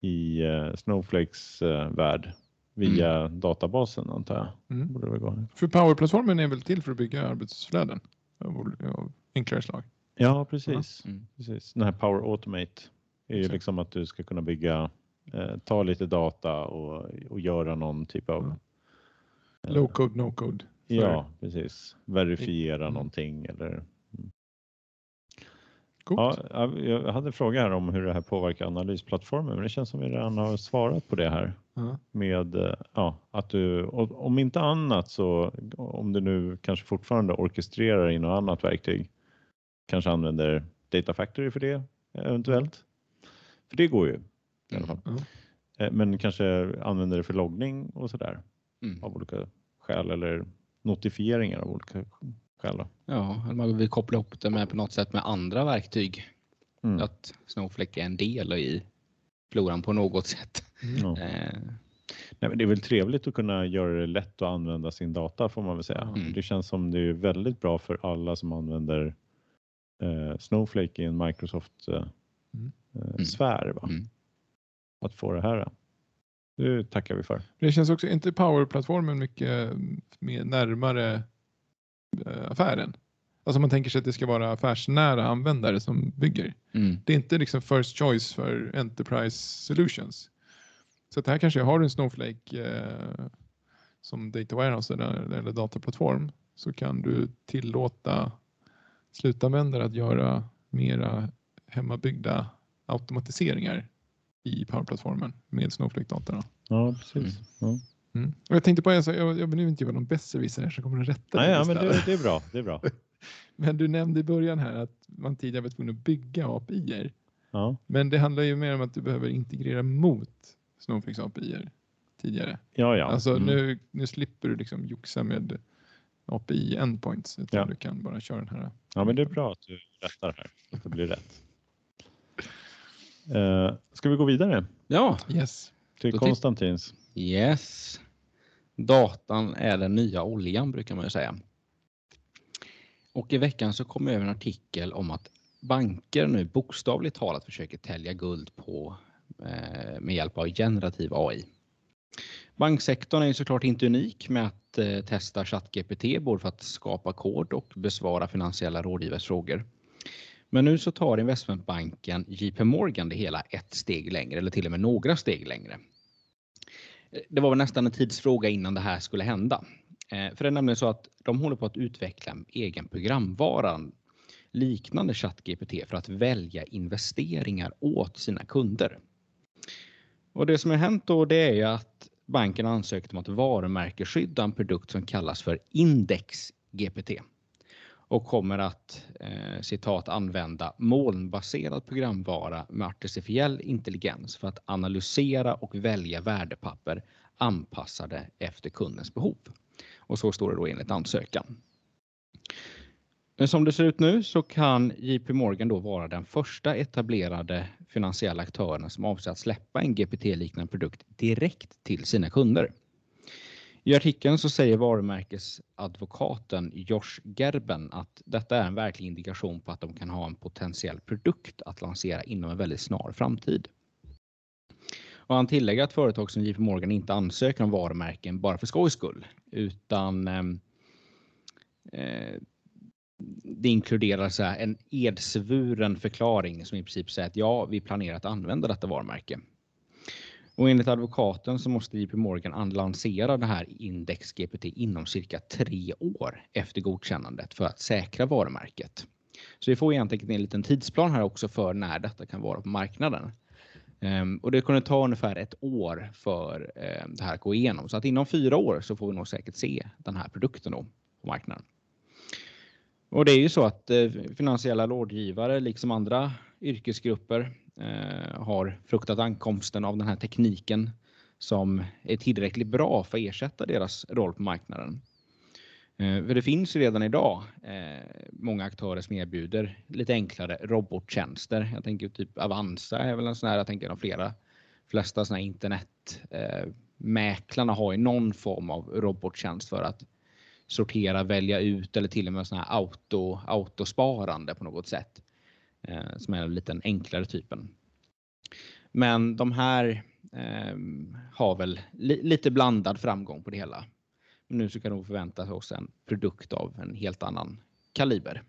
i 0.00 0.42
eh, 0.42 0.74
Snowflakes 0.74 1.62
värld 1.90 2.32
via 2.74 3.28
databasen 3.28 4.10
antar 4.10 4.34
jag. 4.34 4.76
Mm. 4.76 4.92
Borde 4.92 5.10
det 5.10 5.18
gå. 5.18 5.38
För 5.54 5.68
Power-plattformen 5.68 6.38
är 6.38 6.48
väl 6.48 6.62
till 6.62 6.82
för 6.82 6.90
att 6.90 6.96
bygga 6.96 7.28
arbetsflöden 7.28 8.00
av 8.38 9.12
enklare 9.34 9.62
slag. 9.62 9.82
Ja, 10.14 10.44
precis. 10.44 11.04
Mm. 11.04 11.26
precis. 11.36 11.72
Den 11.72 11.82
här 11.82 11.92
Power 11.92 12.30
Automate 12.30 12.82
är 13.28 13.36
ju 13.36 13.48
liksom 13.48 13.78
att 13.78 13.90
du 13.90 14.06
ska 14.06 14.22
kunna 14.22 14.42
bygga, 14.42 14.90
eh, 15.32 15.56
ta 15.64 15.82
lite 15.82 16.06
data 16.06 16.64
och, 16.64 17.10
och 17.30 17.40
göra 17.40 17.74
någon 17.74 18.06
typ 18.06 18.30
av 18.30 18.42
Ja. 19.62 19.68
eh, 19.68 19.74
Low 19.74 19.86
code, 19.86 20.18
no 20.18 20.32
code. 20.32 20.64
för- 20.88 20.94
Ja, 20.94 21.26
precis. 21.40 21.96
Verifiera 22.04 22.82
Mm. 22.82 22.94
någonting 22.94 23.46
eller 23.46 23.82
Coolt. 26.04 26.38
Ja, 26.50 26.70
jag 26.78 27.12
hade 27.12 27.26
en 27.28 27.32
fråga 27.32 27.60
här 27.60 27.70
om 27.70 27.88
hur 27.88 28.04
det 28.06 28.12
här 28.12 28.20
påverkar 28.20 28.66
analysplattformen, 28.66 29.54
men 29.54 29.62
det 29.62 29.68
känns 29.68 29.88
som 29.88 30.00
vi 30.00 30.08
redan 30.08 30.38
har 30.38 30.56
svarat 30.56 31.08
på 31.08 31.16
det 31.16 31.28
här 31.30 31.52
Ja. 31.74 31.98
med 32.10 32.54
eh, 32.54 32.74
ja, 32.92 33.16
att 33.30 33.50
du, 33.50 33.84
om 33.86 34.38
inte 34.38 34.60
annat 34.60 35.08
så 35.10 35.52
om 35.76 36.12
du 36.12 36.20
nu 36.20 36.56
kanske 36.62 36.86
fortfarande 36.86 37.32
orkestrerar 37.34 38.10
i 38.10 38.18
något 38.18 38.38
annat 38.38 38.64
verktyg, 38.64 39.10
kanske 39.86 40.10
använder 40.10 40.64
Data 40.88 41.14
Factory 41.14 41.50
för 41.50 41.60
det 41.60 41.82
eventuellt. 42.12 42.84
För 43.74 43.76
det 43.76 43.86
går 43.88 44.06
ju 44.08 44.20
i 44.72 44.76
alla 44.76 44.86
fall. 44.86 44.98
Ja. 45.04 45.16
Eh, 45.84 45.92
Men 45.92 46.18
kanske 46.18 46.74
använder 46.82 47.16
det 47.16 47.22
för 47.22 47.34
loggning 47.34 47.86
och 47.90 48.10
sådär 48.10 48.40
Mm. 48.82 49.04
av 49.04 49.16
olika 49.16 49.36
skäl 49.80 50.10
eller 50.10 50.44
notifieringar 50.82 51.58
av 51.58 51.70
olika 51.70 52.04
skäl. 52.62 52.76
Då. 52.76 52.86
Ja, 53.06 53.42
eller 53.44 53.54
man 53.54 53.76
vill 53.76 53.88
koppla 53.88 54.16
ihop 54.16 54.40
det 54.40 54.50
med 54.50 54.68
på 54.68 54.76
något 54.76 54.92
sätt 54.92 55.12
med 55.12 55.22
andra 55.24 55.64
verktyg. 55.64 56.24
Mm. 56.82 57.02
Att 57.02 57.34
Snowflake 57.46 58.00
är 58.00 58.04
en 58.04 58.16
del 58.16 58.52
i 58.52 58.82
floran 59.52 59.82
på 59.82 59.92
något 59.92 60.26
sätt. 60.26 60.64
Ja. 61.02 61.18
Eh, 61.20 61.58
Nej, 62.38 62.48
men 62.48 62.58
det 62.58 62.64
är 62.64 62.68
väl 62.68 62.80
trevligt 62.80 63.26
att 63.26 63.34
kunna 63.34 63.66
göra 63.66 64.00
det 64.00 64.06
lätt 64.06 64.42
att 64.42 64.48
använda 64.48 64.90
sin 64.90 65.12
data 65.12 65.48
får 65.48 65.62
man 65.62 65.76
väl 65.76 65.84
säga. 65.84 66.00
Mm. 66.16 66.32
Det 66.32 66.42
känns 66.42 66.68
som 66.68 66.90
det 66.90 66.98
är 67.00 67.12
väldigt 67.12 67.60
bra 67.60 67.78
för 67.78 67.98
alla 68.02 68.36
som 68.36 68.52
använder 68.52 69.14
eh, 70.02 70.38
Snowflake 70.38 71.02
i 71.02 71.04
en 71.04 71.16
Microsoft 71.16 71.88
eh, 71.88 72.04
Mm. 72.54 72.72
Eh, 72.94 73.24
sfär. 73.24 73.72
Va? 73.76 73.88
Mm. 73.88 74.08
Att 75.00 75.14
få 75.14 75.32
det 75.32 75.42
här. 75.42 75.68
Det 76.56 76.90
tackar 76.90 77.14
vi 77.14 77.22
för. 77.22 77.42
Det 77.58 77.72
känns 77.72 77.90
också, 77.90 78.06
inte 78.06 78.32
Power-plattformen 78.32 79.18
mycket 79.18 79.72
mer 80.18 80.44
närmare 80.44 81.22
eh, 82.26 82.50
affären? 82.50 82.96
Alltså 83.44 83.60
man 83.60 83.70
tänker 83.70 83.90
sig 83.90 83.98
att 83.98 84.04
det 84.04 84.12
ska 84.12 84.26
vara 84.26 84.52
affärsnära 84.52 85.26
användare 85.26 85.80
som 85.80 86.12
bygger. 86.16 86.54
Mm. 86.72 86.98
Det 87.04 87.12
är 87.12 87.16
inte 87.16 87.38
liksom 87.38 87.62
first 87.62 87.98
choice 87.98 88.32
för 88.32 88.70
Enterprise 88.74 89.38
Solutions. 89.38 90.30
Så 91.14 91.20
att 91.20 91.26
här 91.26 91.38
kanske 91.38 91.62
har 91.62 91.78
du 91.78 91.84
en 91.84 91.90
Snowflake 91.90 92.62
eh, 92.62 93.26
som 94.00 94.32
data 94.32 94.56
warehouse 94.56 94.94
eller, 94.94 95.32
eller 95.32 95.52
dataplattform 95.52 96.32
så 96.54 96.72
kan 96.72 97.02
du 97.02 97.28
tillåta 97.46 98.32
slutanvändare 99.12 99.84
att 99.84 99.94
göra 99.94 100.48
mera 100.70 101.28
hemmabyggda 101.66 102.46
automatiseringar 102.86 103.88
i 104.42 104.64
Power-plattformen 104.64 105.32
med 105.48 105.72
Snowflake-data. 105.72 106.44
Ja, 106.68 106.94
precis. 107.00 107.38
Ja. 107.60 107.78
Mm. 108.14 108.34
Och 108.50 108.56
jag 108.56 108.64
tänkte 108.64 108.82
på 108.82 108.90
en 108.90 109.04
sak, 109.04 109.16
jag, 109.16 109.38
jag 109.38 109.46
vill 109.46 109.56
nu 109.56 109.68
inte 109.68 109.84
vara 109.84 109.94
någon 109.94 110.04
besserwisser 110.04 110.62
här 110.62 110.70
som 110.70 110.82
kommer 110.84 111.02
att 111.02 111.08
rätta 111.08 111.38
Nej, 111.38 111.48
mig 111.48 111.56
ja, 111.56 111.64
men 111.64 111.76
det, 111.76 112.02
det 112.06 112.12
är 112.12 112.18
bra. 112.22 112.42
Det 112.52 112.58
är 112.58 112.62
bra. 112.62 112.82
Men 113.56 113.76
du 113.76 113.88
nämnde 113.88 114.20
i 114.20 114.22
början 114.22 114.58
här 114.58 114.74
att 114.74 114.90
man 115.06 115.36
tidigare 115.36 115.62
var 115.62 115.70
tvungen 115.70 115.94
att 115.94 116.04
bygga 116.04 116.46
API-er. 116.48 117.12
Ja, 117.50 117.76
Men 117.86 118.10
det 118.10 118.18
handlar 118.18 118.42
ju 118.42 118.56
mer 118.56 118.74
om 118.74 118.80
att 118.80 118.94
du 118.94 119.00
behöver 119.00 119.28
integrera 119.28 119.82
mot 119.82 120.30
Snowflakes 120.78 121.18
API-er 121.18 121.70
tidigare. 122.22 122.58
ja. 122.74 122.96
ja. 122.96 123.04
Alltså 123.04 123.30
Mm. 123.30 123.42
nu, 123.46 123.78
nu 123.90 124.06
slipper 124.06 124.48
du 124.48 124.56
liksom 124.56 124.86
joxa 124.86 125.22
med 125.22 125.58
API 126.26 126.76
endpoints 126.76 127.38
utan 127.38 127.60
Ja. 127.60 127.66
du 127.66 127.74
kan 127.74 128.02
bara 128.02 128.20
köra 128.20 128.38
den 128.38 128.48
här. 128.48 128.70
ja, 128.94 129.04
men 129.04 129.16
det 129.16 129.22
är 129.22 129.26
bra 129.26 129.52
att 129.52 129.62
du 129.66 129.78
rättar 130.00 130.32
här. 130.36 130.50
Att 130.72 130.82
det 130.82 130.88
blir 130.88 131.06
rätt. 131.06 131.42
Eh, 133.30 133.74
ska 133.92 134.08
vi 134.08 134.16
gå 134.16 134.24
vidare 134.24 134.64
Ja, 134.86 135.18
Yes. 135.28 135.72
till 136.00 136.18
Konstantins? 136.18 136.94
yes. 137.14 138.00
Datan 138.76 139.54
är 139.54 139.78
den 139.78 139.94
nya 139.94 140.22
oljan 140.22 140.70
brukar 140.72 140.94
man 140.94 141.04
ju 141.04 141.10
säga. 141.10 141.34
Och 143.12 143.32
i 143.32 143.38
veckan 143.38 143.72
så 143.72 143.84
kom 143.84 144.06
jag 144.06 144.14
över 144.16 144.24
en 144.24 144.30
artikel 144.30 144.92
om 144.92 145.10
att 145.10 145.30
banker 145.60 146.26
nu 146.26 146.44
bokstavligt 146.44 147.16
talat 147.16 147.44
försöker 147.44 147.78
tälja 147.78 148.12
guld 148.12 148.56
på 148.56 148.96
eh, 149.38 150.00
med 150.00 150.14
hjälp 150.14 150.38
av 150.38 150.46
generativ 150.48 151.14
AI. 151.14 151.44
Banksektorn 152.56 153.22
är 153.22 153.26
ju 153.26 153.34
såklart 153.34 153.64
inte 153.64 153.86
unik 153.86 154.28
med 154.28 154.46
att 154.46 154.78
eh, 154.78 155.00
testa 155.00 155.44
ChatGPT 155.44 156.04
både 156.22 156.40
för 156.40 156.48
att 156.48 156.62
skapa 156.62 157.12
kod 157.12 157.52
och 157.52 157.72
besvara 157.76 158.28
finansiella 158.28 158.82
rådgivares 158.82 159.24
frågor. 159.24 159.64
Men 160.50 160.64
nu 160.64 160.78
så 160.78 160.90
tar 160.90 161.20
investmentbanken 161.20 162.24
JP 162.28 162.64
Morgan 162.64 163.08
det 163.08 163.16
hela 163.16 163.40
ett 163.40 163.74
steg 163.74 164.12
längre 164.12 164.38
eller 164.38 164.50
till 164.50 164.64
och 164.64 164.70
med 164.70 164.80
några 164.80 165.16
steg 165.16 165.48
längre. 165.48 165.72
Eh, 167.10 167.20
det 167.28 167.40
var 167.40 167.50
väl 167.50 167.58
nästan 167.58 167.86
en 167.86 167.92
tidsfråga 167.92 168.48
innan 168.48 168.74
det 168.74 168.80
här 168.80 169.00
skulle 169.00 169.24
hända. 169.24 169.64
Eh, 170.12 170.34
för 170.36 170.44
det 170.44 170.48
är 170.48 170.50
nämligen 170.50 170.76
så 170.76 170.88
att 170.88 171.08
de 171.24 171.40
håller 171.40 171.56
på 171.56 171.66
att 171.66 171.76
utveckla 171.76 172.32
en 172.32 172.44
egen 172.48 172.88
programvara 172.88 173.80
liknande 174.52 175.14
ChatGPT 175.14 175.88
för 175.88 175.96
att 175.96 176.08
välja 176.08 176.64
investeringar 176.64 177.72
åt 177.80 178.18
sina 178.18 178.44
kunder. 178.44 178.98
Och 180.32 180.46
det 180.46 180.58
som 180.58 180.70
har 180.70 180.78
hänt 180.78 181.06
då 181.06 181.24
det 181.24 181.36
är 181.36 181.52
ju 181.52 181.62
att 181.62 182.08
banken 182.26 182.66
har 182.66 182.72
ansökt 182.72 183.12
om 183.12 183.18
att 183.18 183.28
varumärkesskydda 183.28 184.44
en 184.44 184.52
produkt 184.52 184.90
som 184.90 185.06
kallas 185.06 185.42
för 185.42 185.58
Index 185.70 186.52
GPT 186.70 187.10
och 188.14 188.24
kommer 188.24 188.58
att 188.58 189.06
eh, 189.20 189.60
citat 189.60 190.08
använda 190.08 190.72
molnbaserad 190.78 191.86
programvara 191.86 192.66
med 192.68 192.86
artificiell 192.86 193.60
intelligens 193.60 194.36
för 194.36 194.48
att 194.48 194.58
analysera 194.64 195.54
och 195.54 195.74
välja 195.74 196.20
värdepapper 196.20 197.02
anpassade 197.36 198.26
efter 198.38 198.70
kundens 198.70 199.14
behov. 199.14 199.36
Och 199.98 200.18
så 200.18 200.32
står 200.32 200.50
det 200.50 200.56
då 200.56 200.66
enligt 200.66 200.90
ansökan. 200.90 201.56
Men 203.36 203.48
som 203.48 203.64
det 203.64 203.72
ser 203.72 203.84
ut 203.84 204.00
nu 204.00 204.22
så 204.22 204.42
kan 204.42 204.92
JP 204.98 205.32
Morgan 205.32 205.68
då 205.68 205.78
vara 205.78 206.08
den 206.08 206.24
första 206.24 206.74
etablerade 206.74 207.68
finansiella 207.88 208.42
aktören 208.42 208.90
som 208.90 209.04
avser 209.04 209.30
att 209.30 209.38
släppa 209.38 209.80
en 209.80 209.94
GPT-liknande 209.94 210.70
produkt 210.70 211.04
direkt 211.16 211.84
till 211.84 212.04
sina 212.04 212.30
kunder. 212.30 212.72
I 213.86 213.94
artikeln 213.94 214.38
så 214.38 214.50
säger 214.50 214.76
varumärkesadvokaten 214.76 216.72
Josh 216.74 217.20
Gerben 217.36 217.92
att 217.92 218.22
detta 218.24 218.56
är 218.56 218.66
en 218.66 218.74
verklig 218.74 219.06
indikation 219.06 219.60
på 219.60 219.72
att 219.72 219.80
de 219.80 219.94
kan 219.94 220.10
ha 220.10 220.26
en 220.26 220.34
potentiell 220.34 221.00
produkt 221.00 221.62
att 221.62 221.82
lansera 221.82 222.22
inom 222.22 222.50
en 222.50 222.56
väldigt 222.56 222.80
snar 222.80 223.12
framtid. 223.12 223.68
Och 225.26 225.36
han 225.36 225.46
tillägger 225.46 225.84
att 225.84 225.92
företag 225.92 226.30
som 226.30 226.44
JP 226.44 226.60
Morgan 226.60 226.90
inte 226.90 227.14
ansöker 227.14 227.64
om 227.64 227.70
varumärken 227.70 228.40
bara 228.40 228.58
för 228.58 228.66
skojs 228.66 228.92
skull, 228.92 229.26
utan 229.50 230.28
ehm, 230.28 230.60
eh, 231.92 232.40
det 233.44 233.68
inkluderar 233.68 234.28
så 234.28 234.42
här 234.42 234.58
en 234.58 234.78
edsvuren 234.90 235.96
förklaring 235.96 236.64
som 236.64 236.78
i 236.78 236.82
princip 236.82 237.10
säger 237.10 237.28
att 237.28 237.36
ja, 237.36 237.64
vi 237.64 237.80
planerar 237.80 238.16
att 238.16 238.24
använda 238.24 238.68
detta 238.68 238.86
varumärke. 238.86 239.40
Och 240.56 240.70
enligt 240.70 240.88
advokaten 240.88 241.58
så 241.58 241.68
måste 241.68 241.98
JP 241.98 242.16
Morgan 242.16 242.70
lansera 242.70 243.36
det 243.36 243.46
här 243.46 243.66
Index 243.68 244.32
GPT 244.32 244.64
inom 244.64 245.06
cirka 245.06 245.40
tre 245.40 245.92
år 246.00 246.42
efter 246.52 246.80
godkännandet 246.80 247.54
för 247.54 247.64
att 247.64 247.80
säkra 247.80 248.26
varumärket. 248.26 249.06
Så 249.58 249.70
vi 249.70 249.76
får 249.76 249.92
egentligen 249.92 250.30
en 250.30 250.40
liten 250.40 250.62
tidsplan 250.62 251.10
här 251.10 251.22
också 251.22 251.48
för 251.48 251.74
när 251.74 251.98
detta 251.98 252.26
kan 252.26 252.40
vara 252.40 252.60
på 252.60 252.68
marknaden. 252.68 253.32
Ehm, 254.00 254.38
och 254.38 254.50
det 254.50 254.60
kommer 254.60 254.80
ta 254.80 255.04
ungefär 255.04 255.36
ett 255.36 255.54
år 255.60 256.10
för 256.14 256.72
ehm, 256.76 257.14
det 257.14 257.24
här 257.24 257.34
att 257.34 257.40
gå 257.40 257.54
igenom. 257.54 257.88
Så 257.88 257.96
att 257.96 258.04
inom 258.04 258.26
fyra 258.26 258.56
år 258.56 258.80
så 258.80 258.96
får 258.96 259.10
vi 259.10 259.16
nog 259.16 259.28
säkert 259.28 259.56
se 259.56 259.86
den 259.98 260.16
här 260.16 260.28
produkten 260.28 260.72
då 260.72 260.86
på 261.20 261.26
marknaden. 261.26 261.64
Och 263.08 263.24
det 263.24 263.32
är 263.32 263.38
ju 263.38 263.48
så 263.48 263.64
att 263.64 263.90
eh, 263.90 264.10
finansiella 264.36 264.86
rådgivare 264.86 265.60
liksom 265.60 265.90
andra 265.90 266.32
yrkesgrupper 266.60 267.52
Eh, 267.80 268.42
har 268.42 268.78
fruktat 268.86 269.18
ankomsten 269.18 269.84
av 269.84 269.96
den 269.96 270.08
här 270.08 270.16
tekniken 270.16 270.90
som 271.38 271.84
är 272.02 272.16
tillräckligt 272.16 272.68
bra 272.68 273.04
för 273.04 273.18
att 273.18 273.24
ersätta 273.24 273.66
deras 273.66 274.06
roll 274.08 274.34
på 274.34 274.42
marknaden. 274.42 275.00
Eh, 275.98 276.26
för 276.26 276.34
det 276.34 276.42
finns 276.42 276.76
ju 276.76 276.80
redan 276.80 277.02
idag 277.02 277.42
eh, 277.62 278.06
många 278.32 278.64
aktörer 278.64 279.00
som 279.00 279.16
erbjuder 279.16 279.78
lite 279.86 280.12
enklare 280.12 280.58
robottjänster. 280.62 281.70
Jag 281.74 281.84
tänker 281.84 282.08
typ 282.08 282.38
Avanza 282.38 282.98
är 282.98 283.16
väl 283.16 283.26
en 283.26 283.36
sån 283.36 283.48
här, 283.48 283.56
jag 283.56 283.66
tänker 283.66 283.88
de 283.88 283.98
flera 283.98 284.34
flesta 284.90 285.24
såna 285.24 285.38
här 285.38 285.44
internetmäklarna 285.44 287.72
har 287.72 287.92
ju 287.92 287.98
någon 287.98 288.34
form 288.34 288.70
av 288.70 288.88
robottjänst 288.88 289.68
för 289.68 289.82
att 289.82 290.04
sortera, 290.66 291.22
välja 291.22 291.60
ut 291.60 291.96
eller 291.96 292.08
till 292.08 292.26
och 292.26 292.32
med 292.32 292.46
sån 292.46 292.58
här 292.58 292.66
auto, 292.68 293.38
autosparande 293.46 294.54
på 294.54 294.64
något 294.64 294.86
sätt. 294.86 295.23
Eh, 295.88 296.16
som 296.16 296.34
är 296.34 296.42
en 296.42 296.54
liten 296.54 296.80
enklare 296.84 297.24
typen. 297.24 297.68
Men 298.92 299.36
de 299.36 299.52
här 299.52 300.02
eh, 300.32 300.76
har 301.32 301.56
väl 301.56 301.80
li 301.92 302.22
lite 302.22 302.50
blandad 302.50 303.00
framgång 303.00 303.42
på 303.42 303.50
det 303.50 303.56
hela. 303.56 303.84
Men 304.48 304.58
nu 304.58 304.68
så 304.68 304.80
kan 304.80 304.90
de 304.90 305.04
förvänta 305.04 305.54
oss 305.54 305.72
en 305.72 305.90
produkt 306.06 306.52
av 306.52 306.80
en 306.80 306.94
helt 306.94 307.22
annan 307.22 307.60
kaliber. 307.92 308.42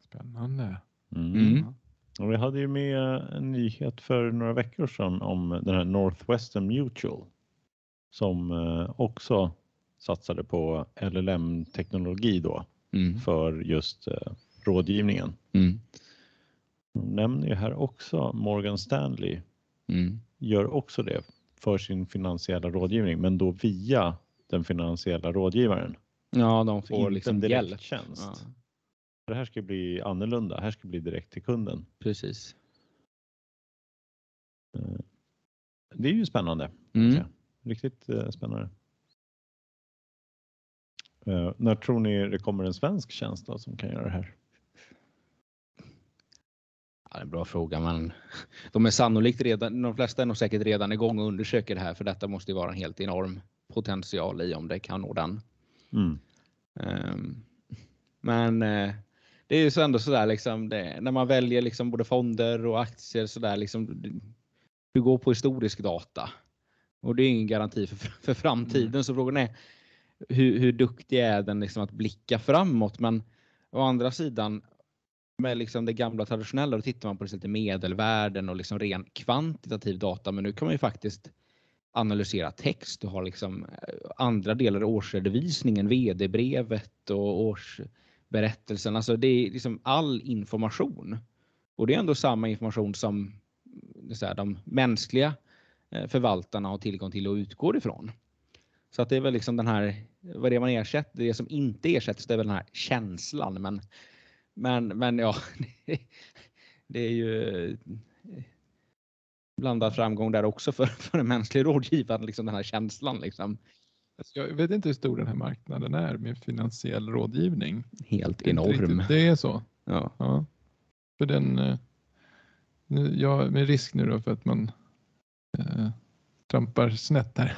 Spännande. 0.00 0.76
Mm. 1.16 1.34
Mm. 1.34 1.74
Och 2.20 2.32
vi 2.32 2.36
hade 2.36 2.58
ju 2.58 2.68
med 2.68 2.98
en 3.32 3.52
nyhet 3.52 4.00
för 4.00 4.32
några 4.32 4.52
veckor 4.52 4.86
sedan 4.86 5.22
om 5.22 5.60
den 5.62 5.74
här 5.74 5.84
Northwestern 5.84 6.66
Mutual 6.66 7.26
som 8.10 8.50
eh, 8.50 9.00
också 9.00 9.52
satsade 9.98 10.44
på 10.44 10.86
LLM-teknologi 11.00 12.40
då 12.40 12.66
Mm. 12.92 13.20
för 13.20 13.60
just 13.60 14.08
eh, 14.08 14.32
rådgivningen. 14.64 15.32
Mm. 15.52 15.80
De 16.94 17.00
nämner 17.16 17.48
ju 17.48 17.54
här 17.54 17.72
också 17.74 18.32
Morgan 18.32 18.78
Stanley 18.78 19.40
Mm. 19.88 20.20
gör 20.38 20.66
också 20.66 21.02
det 21.02 21.22
för 21.60 21.78
sin 21.78 22.06
finansiella 22.06 22.70
rådgivning 22.70 23.20
men 23.20 23.38
då 23.38 23.50
via 23.50 24.16
den 24.46 24.64
finansiella 24.64 25.32
rådgivaren. 25.32 25.96
Ja, 26.30 26.64
de 26.64 26.82
får 26.82 26.98
Inte 26.98 27.10
liksom 27.10 27.42
en 27.44 27.50
hjälp. 27.50 27.80
Ja, 27.90 28.00
Det 29.26 29.34
här 29.34 29.44
ska 29.44 29.62
bli 29.62 30.00
annorlunda. 30.00 30.56
Det 30.56 30.62
här 30.62 30.70
ska 30.70 30.88
bli 30.88 31.00
direkt 31.00 31.32
till 31.32 31.42
kunden. 31.42 31.86
precis. 31.98 32.56
Det 35.94 36.08
är 36.08 36.12
ju 36.12 36.26
spännande. 36.26 36.70
Mm. 36.92 37.24
Riktigt 37.62 38.08
eh, 38.08 38.30
spännande. 38.30 38.68
Eh, 41.26 41.52
när 41.56 41.74
tror 41.74 42.00
ni 42.00 42.28
det 42.28 42.38
kommer 42.38 42.64
en 42.64 42.74
svensk 42.74 43.10
tjänst 43.10 43.46
då, 43.46 43.58
som 43.58 43.76
kan 43.76 43.90
göra 43.90 44.04
det 44.04 44.10
här? 44.10 44.34
Ja, 47.10 47.16
det 47.16 47.18
är 47.18 47.22
en 47.22 47.30
bra 47.30 47.44
fråga, 47.44 47.80
men 47.80 48.12
de 48.72 48.86
är 48.86 48.90
sannolikt 48.90 49.40
redan, 49.40 49.82
de 49.82 49.96
flesta 49.96 50.22
är 50.22 50.26
nog 50.26 50.36
säkert 50.36 50.62
redan 50.62 50.92
igång 50.92 51.18
och 51.18 51.26
undersöker 51.26 51.74
det 51.74 51.80
här 51.80 51.94
för 51.94 52.04
detta 52.04 52.28
måste 52.28 52.50
ju 52.50 52.54
vara 52.54 52.70
en 52.70 52.76
helt 52.76 53.00
enorm 53.00 53.40
potential 53.74 54.42
i 54.42 54.54
om 54.54 54.68
det 54.68 54.78
kan 54.78 55.00
nå 55.00 55.12
den. 55.12 55.40
Mm. 55.92 56.18
Ehm, 56.80 57.44
Men 58.20 58.62
eh, 58.62 58.94
det 59.46 59.56
är 59.56 59.62
ju 59.62 59.70
så 59.70 59.82
ändå 59.82 59.98
sådär 59.98 60.26
liksom 60.26 60.68
det, 60.68 61.00
när 61.00 61.10
man 61.10 61.26
väljer 61.26 61.62
liksom 61.62 61.90
både 61.90 62.04
fonder 62.04 62.66
och 62.66 62.82
aktier 62.82 63.26
sådär 63.26 63.56
liksom. 63.56 64.02
Du, 64.02 64.20
du 64.92 65.02
går 65.02 65.18
på 65.18 65.30
historisk 65.30 65.78
data 65.78 66.30
och 67.00 67.16
det 67.16 67.22
är 67.22 67.28
ingen 67.28 67.46
garanti 67.46 67.86
för, 67.86 67.96
för 67.96 68.34
framtiden. 68.34 69.04
Så 69.04 69.14
frågan 69.14 69.36
är 69.36 69.56
hur, 70.28 70.58
hur 70.58 70.72
duktig 70.72 71.18
är 71.18 71.42
den 71.42 71.60
liksom 71.60 71.82
att 71.82 71.90
blicka 71.90 72.38
framåt? 72.38 72.98
Men 72.98 73.22
å 73.70 73.80
andra 73.80 74.10
sidan 74.10 74.62
med 75.38 75.58
liksom 75.58 75.84
det 75.84 75.92
gamla 75.92 76.26
traditionella, 76.26 76.76
då 76.76 76.82
tittar 76.82 77.08
man 77.08 77.16
på 77.16 77.24
lite 77.24 77.48
medelvärden 77.48 78.48
och 78.48 78.56
liksom 78.56 78.78
ren 78.78 79.04
kvantitativ 79.12 79.98
data. 79.98 80.32
Men 80.32 80.44
nu 80.44 80.52
kan 80.52 80.66
man 80.66 80.74
ju 80.74 80.78
faktiskt 80.78 81.30
analysera 81.92 82.50
text 82.50 83.04
och 83.04 83.10
ha 83.10 83.20
liksom 83.20 83.64
eh, 83.64 83.94
andra 84.16 84.54
delar 84.54 84.80
i 84.80 84.84
årsredovisningen, 84.84 85.88
vd-brevet 85.88 87.10
och 87.10 87.40
årsberättelsen. 87.40 88.96
Alltså 88.96 89.16
det 89.16 89.26
är 89.26 89.50
liksom 89.50 89.80
all 89.82 90.20
information. 90.24 91.18
Och 91.76 91.86
det 91.86 91.94
är 91.94 91.98
ändå 91.98 92.14
samma 92.14 92.48
information 92.48 92.94
som 92.94 93.32
mm, 93.96 94.14
så 94.14 94.26
här, 94.26 94.34
de 94.34 94.58
mänskliga 94.64 95.34
eh, 95.90 96.06
förvaltarna 96.06 96.68
har 96.68 96.78
tillgång 96.78 97.10
till 97.10 97.28
och 97.28 97.34
utgår 97.34 97.76
ifrån. 97.76 98.10
Så 98.90 99.02
att 99.02 99.08
det 99.08 99.16
är 99.16 99.20
väl 99.20 99.32
liksom 99.32 99.56
den 99.56 99.66
här, 99.66 99.94
vad 100.20 100.52
det 100.52 100.56
är 100.56 100.60
man 100.60 100.70
ersätter, 100.70 101.18
det 101.18 101.34
som 101.34 101.46
inte 101.50 101.96
ersätts, 101.96 102.26
det 102.26 102.34
är 102.34 102.38
väl 102.38 102.46
den 102.46 102.56
här 102.56 102.66
känslan. 102.72 103.62
Men, 103.62 103.80
men, 104.54 104.86
men 104.86 105.18
ja, 105.18 105.36
det 106.86 107.00
är 107.00 107.10
ju 107.10 107.76
blandad 109.60 109.94
framgång 109.94 110.32
där 110.32 110.44
också 110.44 110.72
för, 110.72 110.86
för 110.86 111.18
en 111.18 111.28
mänsklig 111.28 111.64
rådgivare, 111.64 112.22
liksom 112.22 112.46
den 112.46 112.54
här 112.54 112.62
känslan. 112.62 113.20
Liksom. 113.20 113.58
Alltså, 114.18 114.38
jag 114.38 114.54
vet 114.54 114.70
inte 114.70 114.88
hur 114.88 114.94
stor 114.94 115.16
den 115.16 115.26
här 115.26 115.34
marknaden 115.34 115.94
är 115.94 116.16
med 116.16 116.38
finansiell 116.38 117.08
rådgivning. 117.08 117.84
Helt 118.06 118.42
enorm. 118.42 119.02
Det 119.08 119.26
är 119.26 119.36
så? 119.36 119.62
Ja. 119.84 120.14
ja. 120.18 120.44
För 121.18 121.26
den, 121.26 121.58
eh, 121.58 121.78
ja, 123.14 123.50
med 123.50 123.66
risk 123.66 123.94
nu 123.94 124.06
då 124.06 124.20
för 124.20 124.32
att 124.32 124.44
man 124.44 124.62
eh, 124.62 124.72
trampar 126.50 126.90
snett 126.90 127.38
här. 127.38 127.56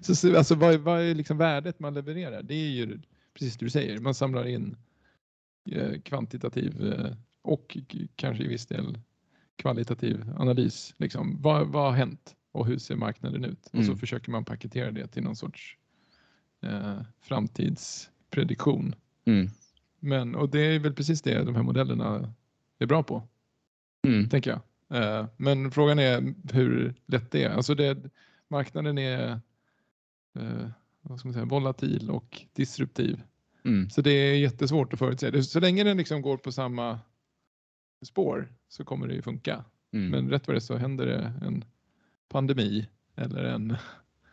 så, 0.00 0.36
alltså, 0.36 0.54
vad, 0.54 0.76
vad 0.80 1.00
är 1.00 1.14
liksom 1.14 1.38
värdet 1.38 1.80
man 1.80 1.94
levererar? 1.94 2.42
Det 2.42 2.54
är 2.54 2.70
ju 2.70 3.00
precis 3.34 3.56
det 3.56 3.66
du 3.66 3.70
säger, 3.70 3.98
man 3.98 4.14
samlar 4.14 4.46
in 4.46 4.76
eh, 5.70 6.00
kvantitativ 6.00 6.92
eh, 6.92 7.12
och 7.42 7.76
kanske 8.16 8.44
i 8.44 8.48
viss 8.48 8.66
del 8.66 8.98
kvalitativ 9.56 10.32
analys. 10.36 10.94
Liksom. 10.96 11.42
Vad, 11.42 11.68
vad 11.68 11.84
har 11.84 11.92
hänt 11.92 12.36
och 12.52 12.66
hur 12.66 12.78
ser 12.78 12.96
marknaden 12.96 13.44
ut? 13.44 13.70
Mm. 13.72 13.80
Och 13.80 13.84
så 13.84 13.92
mm. 13.92 13.98
försöker 13.98 14.30
man 14.30 14.44
paketera 14.44 14.90
det 14.90 15.06
till 15.06 15.22
någon 15.22 15.36
sorts 15.36 15.76
eh, 16.62 17.00
framtidsprediktion. 17.20 18.94
Mm. 19.24 19.48
Men, 20.00 20.34
och 20.34 20.48
det 20.48 20.60
är 20.60 20.78
väl 20.78 20.94
precis 20.94 21.22
det 21.22 21.44
de 21.44 21.54
här 21.54 21.62
modellerna 21.62 22.34
är 22.78 22.86
bra 22.86 23.02
på, 23.02 23.22
mm. 24.06 24.28
tänker 24.28 24.50
jag. 24.50 24.60
Eh, 24.90 25.26
men 25.36 25.70
frågan 25.70 25.98
är 25.98 26.34
hur 26.52 26.94
lätt 27.06 27.30
det 27.30 27.44
är. 27.44 27.50
Alltså 27.50 27.74
det, 27.74 27.98
marknaden 28.48 28.98
är 28.98 29.40
eh, 30.38 30.68
vad 31.02 31.18
ska 31.18 31.28
man 31.28 31.34
säga, 31.34 31.44
volatil 31.44 32.10
och 32.10 32.42
disruptiv. 32.52 33.22
Mm. 33.64 33.90
Så 33.90 34.00
det 34.00 34.10
är 34.10 34.38
jättesvårt 34.38 34.92
att 34.92 34.98
förutse. 34.98 35.42
Så 35.42 35.60
länge 35.60 35.84
den 35.84 35.96
liksom 35.96 36.22
går 36.22 36.36
på 36.36 36.52
samma 36.52 37.00
spår 38.04 38.52
så 38.68 38.84
kommer 38.84 39.08
det 39.08 39.14
ju 39.14 39.22
funka. 39.22 39.64
Mm. 39.92 40.10
Men 40.10 40.30
rätt 40.30 40.46
vad 40.46 40.56
det 40.56 40.60
så 40.60 40.76
händer 40.76 41.06
det 41.06 41.32
en 41.46 41.64
pandemi 42.28 42.86
eller 43.14 43.44
en 43.44 43.76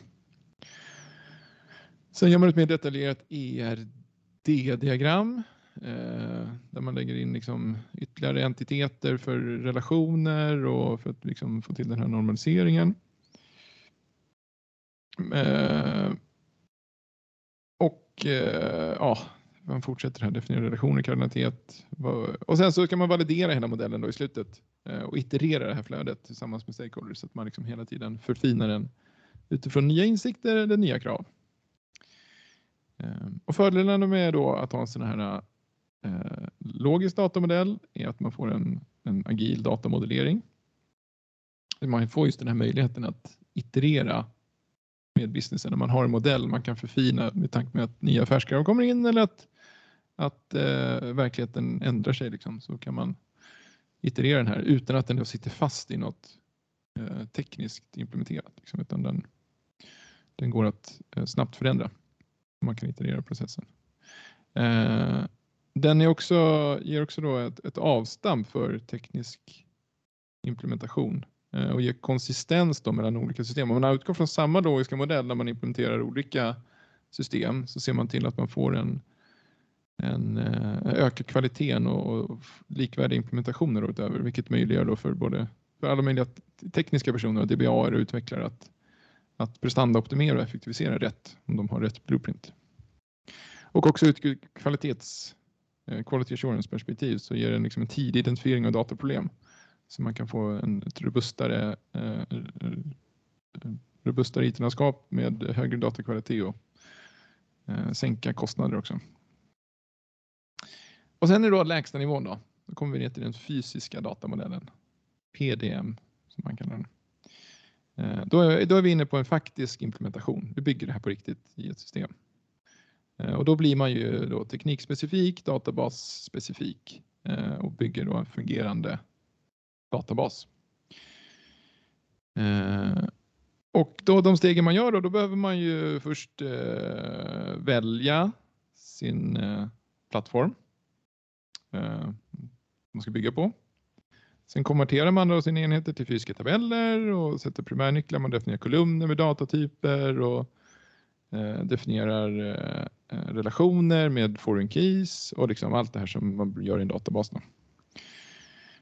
Sen 2.12 2.30
gör 2.30 2.38
man 2.38 2.48
ett 2.48 2.56
mer 2.56 2.66
detaljerat 2.66 3.24
ERD-diagram 3.28 4.72
där 6.70 6.80
man 6.80 6.94
lägger 6.94 7.14
in 7.14 7.32
liksom 7.32 7.78
ytterligare 7.92 8.44
entiteter 8.44 9.16
för 9.16 9.38
relationer 9.38 10.64
och 10.64 11.00
för 11.00 11.10
att 11.10 11.24
liksom 11.24 11.62
få 11.62 11.74
till 11.74 11.88
den 11.88 11.98
här 11.98 12.08
normaliseringen. 12.08 12.94
Och 17.78 18.26
ja, 18.98 19.18
man 19.62 19.83
fortsätter 19.83 20.20
här, 20.20 20.31
definiera 20.31 20.64
relationer, 20.64 21.03
kardinalitet. 21.03 21.85
Och 22.46 22.59
sen 22.59 22.72
så 22.72 22.87
kan 22.87 22.98
man 22.98 23.09
validera 23.09 23.53
hela 23.53 23.66
modellen 23.66 24.01
då 24.01 24.09
i 24.09 24.12
slutet 24.12 24.62
eh, 24.85 25.03
och 25.03 25.18
iterera 25.18 25.68
det 25.68 25.75
här 25.75 25.83
flödet 25.83 26.25
tillsammans 26.25 26.66
med 26.66 26.75
stakeholders 26.75 27.18
så 27.18 27.27
att 27.27 27.35
man 27.35 27.44
liksom 27.44 27.64
hela 27.64 27.85
tiden 27.85 28.18
förfinar 28.18 28.68
den 28.68 28.90
utifrån 29.48 29.88
nya 29.88 30.05
insikter 30.05 30.57
eller 30.57 30.77
nya 30.77 31.01
krav. 31.01 31.25
Ehm, 32.98 33.40
och 33.44 33.57
fördelarna 33.57 34.07
med 34.07 34.33
då 34.33 34.55
att 34.55 34.72
ha 34.72 34.81
en 34.81 34.87
sån 34.87 35.03
här 35.03 35.42
Eh, 36.05 36.48
logisk 36.59 37.16
datamodell 37.16 37.79
är 37.94 38.09
att 38.09 38.20
man 38.20 38.33
får 38.33 38.53
en, 38.53 38.81
en 39.03 39.27
agil 39.27 39.62
datamodellering. 39.62 40.42
Man 41.81 42.09
får 42.09 42.27
just 42.27 42.38
den 42.38 42.48
här 42.48 42.55
möjligheten 42.55 43.05
att 43.05 43.38
iterera 43.55 44.27
med 45.14 45.33
businessen. 45.33 45.70
När 45.70 45.77
man 45.77 45.90
har 45.90 46.05
en 46.05 46.11
modell 46.11 46.48
man 46.48 46.62
kan 46.62 46.77
förfina 46.77 47.31
med 47.35 47.51
tanke 47.51 47.77
med 47.77 47.85
att 47.85 48.03
nya 48.03 48.22
affärskrav 48.22 48.64
kommer 48.64 48.83
in 48.83 49.07
eller 49.07 49.22
att, 49.22 49.46
att 50.26 50.54
eh, 50.54 51.12
verkligheten 51.12 51.82
ändrar 51.82 52.12
sig. 52.12 52.30
Liksom, 52.30 52.61
så 52.61 52.78
kan 52.78 52.94
man 52.94 53.16
iterera 54.00 54.38
den 54.38 54.46
här 54.46 54.58
utan 54.58 54.96
att 54.96 55.06
den 55.06 55.16
då 55.16 55.24
sitter 55.24 55.50
fast 55.50 55.90
i 55.90 55.96
något 55.96 56.38
eh, 56.98 57.26
tekniskt 57.26 57.96
implementerat. 57.96 58.52
Liksom, 58.56 58.80
utan 58.80 59.02
den, 59.02 59.26
den 60.37 60.50
går 60.50 60.64
att 60.64 61.00
eh, 61.16 61.24
snabbt 61.24 61.56
förändra. 61.56 61.90
Man 62.61 62.76
kan 62.76 62.88
iterera 62.88 63.22
processen. 63.22 63.64
Eh, 64.54 65.24
den 65.74 66.00
är 66.00 66.06
också, 66.06 66.35
ger 66.82 67.02
också 67.02 67.20
då 67.20 67.38
ett, 67.38 67.64
ett 67.64 67.78
avstamp 67.78 68.48
för 68.48 68.78
teknisk 68.78 69.66
implementation 70.42 71.24
eh, 71.52 71.70
och 71.70 71.82
ger 71.82 71.92
konsistens 71.92 72.80
då 72.80 72.92
mellan 72.92 73.16
olika 73.16 73.44
system. 73.44 73.70
Om 73.70 73.80
man 73.80 73.94
utgår 73.94 74.14
från 74.14 74.28
samma 74.28 74.61
logiska 74.61 74.96
modell 74.96 75.26
när 75.26 75.35
man 75.35 75.48
implementerar 75.48 76.02
olika 76.02 76.56
system 77.11 77.66
så 77.66 77.80
ser 77.80 77.92
man 77.92 78.08
till 78.08 78.26
att 78.26 78.37
man 78.37 78.48
får 78.48 78.76
en, 78.76 79.00
en 80.02 80.38
eh, 80.38 80.78
ökad 80.84 81.26
kvaliteten 81.26 81.86
och, 81.86 82.30
och 82.30 82.38
likvärdiga 82.66 83.16
implementationer 83.16 83.90
utöver, 83.90 84.18
vilket 84.18 84.50
möjliggör 84.50 84.84
då 84.84 84.96
för 84.96 85.14
både 85.14 85.48
för 85.80 85.86
alla 85.86 86.02
möjliga 86.02 86.26
tekniska 86.72 87.12
personer 87.12 87.40
och 87.40 87.46
DBA 87.46 87.70
och 87.70 87.92
utvecklare 87.92 88.46
att, 88.46 88.70
att 89.36 89.60
prestandaoptimera 89.60 90.36
och 90.36 90.42
effektivisera 90.42 90.98
rätt 90.98 91.36
om 91.44 91.56
de 91.56 91.68
har 91.68 91.80
rätt 91.80 92.06
blueprint. 92.06 92.52
Och 93.62 93.86
också 93.86 94.06
ut 94.06 94.20
kvalitets 94.52 95.34
eh, 95.86 96.02
quality 96.02 96.34
assurance 96.34 96.68
perspektiv 96.68 97.18
så 97.18 97.34
ger 97.34 97.50
den 97.50 97.62
liksom 97.62 97.82
en 97.82 97.88
tidig 97.88 98.20
identifiering 98.20 98.66
av 98.66 98.72
dataproblem. 98.72 99.28
Så 99.88 100.02
man 100.02 100.14
kan 100.14 100.28
få 100.28 100.40
en, 100.40 100.82
ett 100.82 101.00
robustare, 101.00 101.76
eh, 101.92 102.38
robustare 104.02 104.46
IT-landskap 104.46 105.06
med 105.08 105.42
högre 105.42 105.76
datakvalitet 105.76 106.42
och 106.42 106.56
eh, 107.66 107.92
sänka 107.92 108.32
kostnader 108.32 108.76
också. 108.76 109.00
Och 111.22 111.28
sen 111.28 111.44
är 111.44 111.50
det 111.50 111.56
då 111.56 111.62
lägsta 111.62 111.98
nivån 111.98 112.24
då. 112.24 112.38
Då 112.66 112.74
kommer 112.74 112.92
vi 112.92 112.98
ner 112.98 113.11
till 113.11 113.22
den 113.22 113.32
fysiska 113.32 114.00
datamodellen. 114.00 114.70
PDM 115.38 115.96
som 116.28 116.42
man 116.44 116.56
kallar 116.56 116.70
den. 116.72 116.87
Eh, 117.96 118.26
då 118.26 118.40
är, 118.40 118.66
då 118.66 118.76
är 118.76 118.82
vi 118.82 118.90
inne 118.90 119.06
på 119.06 119.16
en 119.16 119.24
faktisk 119.24 119.82
implementation. 119.82 120.52
Vi 120.56 120.62
bygger 120.62 120.87
det 120.87 120.92
här 120.92 121.00
på 121.00 121.08
riktigt 121.08 121.52
i 121.54 121.68
ett 121.68 121.78
system. 121.78 122.14
Eh, 123.18 123.35
och 123.35 123.44
då 123.44 123.56
blir 123.56 123.76
man 123.76 123.92
ju 123.92 124.26
då 124.26 124.44
teknikspecifik, 124.44 125.44
databasspecifik 125.44 127.02
eh, 127.22 127.54
och 127.54 127.72
bygger 127.72 128.04
då 128.04 128.14
en 128.16 128.26
fungerande 128.26 128.98
databas. 129.90 130.48
Och 133.72 134.02
då 134.04 134.20
de 134.20 134.37
stegen 134.37 134.64
man 134.64 134.74
gör 134.74 134.92
då, 134.92 135.00
då 135.00 135.11
behöver 135.11 135.37
man 135.37 135.58
ju 135.58 136.00
först 136.00 136.42
välja 137.56 138.32
sin 138.74 139.38
plattform 140.11 140.54
Eh, 141.72 142.11
man 142.92 143.02
ska 143.02 143.11
bygga 143.11 143.32
på. 143.32 143.52
Sen 144.46 144.64
konverterar 144.64 145.11
man 145.11 145.28
då 145.28 145.42
sina 145.42 145.61
enheter 145.61 145.92
till 145.92 146.06
fysiska 146.06 146.35
tabeller 146.35 147.06
och 147.06 147.40
sätter 147.40 147.62
primärnycklar, 147.62 148.18
man 148.18 148.30
definierar 148.30 148.58
kolumner 148.58 149.06
med 149.06 149.16
datatyper 149.16 150.20
och 150.20 150.46
eh, 151.30 151.64
definierar 151.64 152.90
Eh, 153.12 153.35
relationer 153.35 154.08
med 154.08 154.38
foreign 154.38 154.68
keys 154.68 155.32
och 155.32 155.48
liksom 155.48 155.74
allt 155.74 155.92
det 155.92 155.98
här 155.98 156.06
som 156.06 156.37
man 156.37 156.56
gör 156.62 156.78
i 156.78 156.82
en 156.82 156.88
databas. 156.88 157.30
Då. 157.30 157.40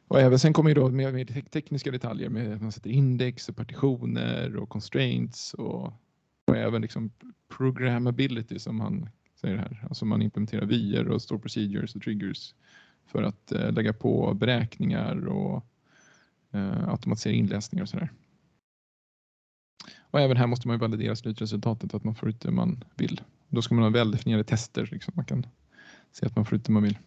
Och 0.08 0.20
även 0.20 0.38
sen 0.38 0.52
kommer 0.52 0.70
ju 0.70 0.74
då 0.74 0.88
med, 0.88 1.14
med 1.14 1.50
tekniska 1.50 1.90
detaljer 1.90 2.28
med 2.28 2.54
att 2.54 2.62
man 2.62 2.72
sätter 2.72 2.90
index 2.90 3.48
och 3.48 3.56
partitioner 3.56 4.56
och 4.56 4.68
constraints 4.68 5.54
och, 5.54 5.92
och 6.44 6.56
även 6.56 6.82
liksom 6.82 7.10
programmability 7.56 8.58
som 8.58 8.76
man 8.76 9.08
säger 9.40 9.56
här. 9.56 9.84
Alltså 9.88 10.04
man 10.04 10.22
implementerar 10.22 10.66
vyer 10.66 11.08
och 11.08 11.22
store 11.22 11.40
procedures 11.40 11.94
och 11.94 12.02
triggers 12.02 12.54
för 13.06 13.22
att 13.22 13.52
eh, 13.52 13.72
lägga 13.72 13.92
på 13.92 14.34
beräkningar 14.34 15.26
och 15.28 15.64
eh, 16.52 16.88
automatisera 16.88 17.32
inläsningar 17.32 17.82
och 17.82 17.88
sådär. 17.88 18.12
Och 20.00 20.20
även 20.20 20.36
här 20.36 20.46
måste 20.46 20.68
man 20.68 20.74
ju 20.74 20.80
validera 20.80 21.16
slutresultatet 21.16 21.94
att 21.94 22.04
man 22.04 22.14
får 22.14 22.28
ut 22.28 22.40
det 22.40 22.50
man 22.50 22.84
vill. 22.96 23.20
Då 23.48 23.62
ska 23.62 23.74
man 23.74 23.84
ha 23.84 23.90
väldefinierade 23.90 24.44
tester. 24.44 24.88
Liksom. 24.92 25.12
Man 25.16 25.24
kan 25.24 25.46
se 26.12 26.26
att 26.26 26.36
man 26.36 26.44
får 26.44 26.58
ut 26.58 26.64
det 26.64 26.72
man 26.72 26.82
vill. 26.82 26.98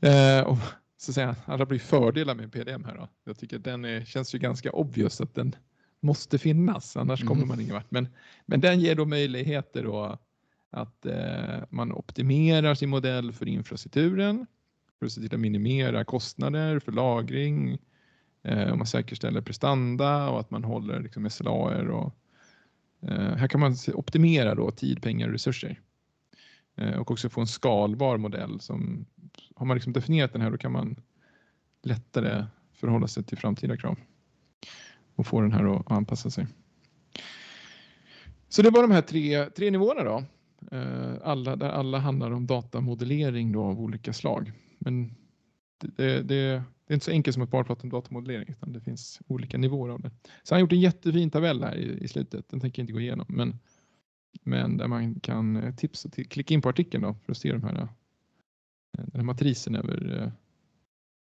Eh, 0.00 0.40
och 0.40 0.58
så 0.96 1.10
att 1.10 1.14
säga, 1.14 1.36
alla 1.44 1.66
blir 1.66 1.78
fördelar 1.78 2.34
med 2.34 2.52
PDM 2.52 2.84
här. 2.84 2.94
Då. 2.96 3.08
Jag 3.24 3.38
tycker 3.38 3.58
den 3.58 3.84
är, 3.84 4.04
känns 4.04 4.34
ju 4.34 4.38
ganska 4.38 4.72
obvious 4.72 5.20
att 5.20 5.34
den 5.34 5.56
måste 6.00 6.38
finnas, 6.38 6.96
annars 6.96 7.20
mm. 7.20 7.28
kommer 7.28 7.46
man 7.46 7.60
ingen 7.60 7.74
vart. 7.74 7.90
Men, 7.90 8.08
men 8.46 8.60
den 8.60 8.80
ger 8.80 8.94
då 8.94 9.04
möjligheter 9.04 10.12
att, 10.12 10.20
att 10.72 11.06
eh, 11.06 11.64
man 11.70 11.92
optimerar 11.92 12.74
sin 12.74 12.90
modell 12.90 13.32
för 13.32 13.48
infrastrukturen 13.48 14.46
för 14.98 15.06
att 15.06 15.12
se 15.12 15.20
till 15.20 15.34
att 15.34 15.40
minimera 15.40 16.04
kostnader 16.04 16.78
för 16.78 16.92
lagring. 16.92 17.78
Eh, 18.42 18.70
och 18.70 18.78
man 18.78 18.86
säkerställer 18.86 19.40
prestanda 19.40 20.28
och 20.30 20.40
att 20.40 20.50
man 20.50 20.64
håller 20.64 21.00
liksom, 21.00 21.30
SLAer. 21.30 21.88
Och, 21.88 22.14
eh, 23.02 23.36
här 23.36 23.48
kan 23.48 23.60
man 23.60 23.76
optimera 23.94 24.54
då 24.54 24.70
tid, 24.70 25.02
pengar 25.02 25.26
och 25.26 25.32
resurser. 25.32 25.80
Eh, 26.76 26.98
och 26.98 27.10
också 27.10 27.28
få 27.28 27.40
en 27.40 27.46
skalbar 27.46 28.16
modell. 28.16 28.60
Som, 28.60 29.06
har 29.54 29.66
man 29.66 29.76
liksom 29.76 29.92
definierat 29.92 30.32
den 30.32 30.42
här 30.42 30.50
då 30.50 30.58
kan 30.58 30.72
man 30.72 30.96
lättare 31.82 32.44
förhålla 32.72 33.08
sig 33.08 33.24
till 33.24 33.38
framtida 33.38 33.76
krav 33.76 33.98
och 35.14 35.26
få 35.26 35.40
den 35.40 35.52
här 35.52 35.80
att 35.80 35.90
anpassa 35.90 36.30
sig. 36.30 36.46
Så 38.48 38.62
det 38.62 38.70
var 38.70 38.82
de 38.82 38.90
här 38.90 39.02
tre, 39.02 39.50
tre 39.50 39.70
nivåerna 39.70 40.02
då. 40.04 40.24
Eh, 40.70 41.14
alla, 41.22 41.56
där 41.56 41.68
alla 41.68 41.98
handlar 41.98 42.30
om 42.30 42.46
datamodellering 42.46 43.52
då 43.52 43.64
av 43.64 43.80
olika 43.80 44.12
slag. 44.12 44.52
Men 44.78 45.14
det, 45.78 46.22
det, 46.22 46.62
det 46.86 46.92
är 46.92 46.94
inte 46.94 47.04
så 47.04 47.10
enkelt 47.10 47.34
som 47.34 47.42
att 47.42 47.50
bara 47.50 47.64
prata 47.64 47.82
om 47.82 47.90
datamodellering 47.90 48.48
utan 48.48 48.72
det 48.72 48.80
finns 48.80 49.20
olika 49.26 49.58
nivåer 49.58 49.90
av 49.90 50.00
det. 50.00 50.10
Så 50.42 50.54
han 50.54 50.56
har 50.56 50.60
gjort 50.60 50.72
en 50.72 50.80
jättefin 50.80 51.30
tabell 51.30 51.62
här 51.62 51.76
i, 51.76 52.04
i 52.04 52.08
slutet. 52.08 52.48
Den 52.48 52.60
tänker 52.60 52.80
jag 52.80 52.84
inte 52.84 52.92
gå 52.92 53.00
igenom. 53.00 53.26
Men, 53.28 53.58
men 54.42 54.76
där 54.76 54.88
man 54.88 55.20
kan 55.20 55.56
eh, 55.56 55.74
tipsa 55.74 56.08
till, 56.08 56.28
klicka 56.28 56.54
in 56.54 56.62
på 56.62 56.68
artikeln 56.68 57.02
då 57.02 57.14
för 57.14 57.32
att 57.32 57.38
se 57.38 57.52
de 57.52 57.62
här, 57.62 57.74
eh, 57.78 57.88
den 58.92 59.14
här 59.14 59.22
matrisen 59.22 59.76
över 59.76 60.32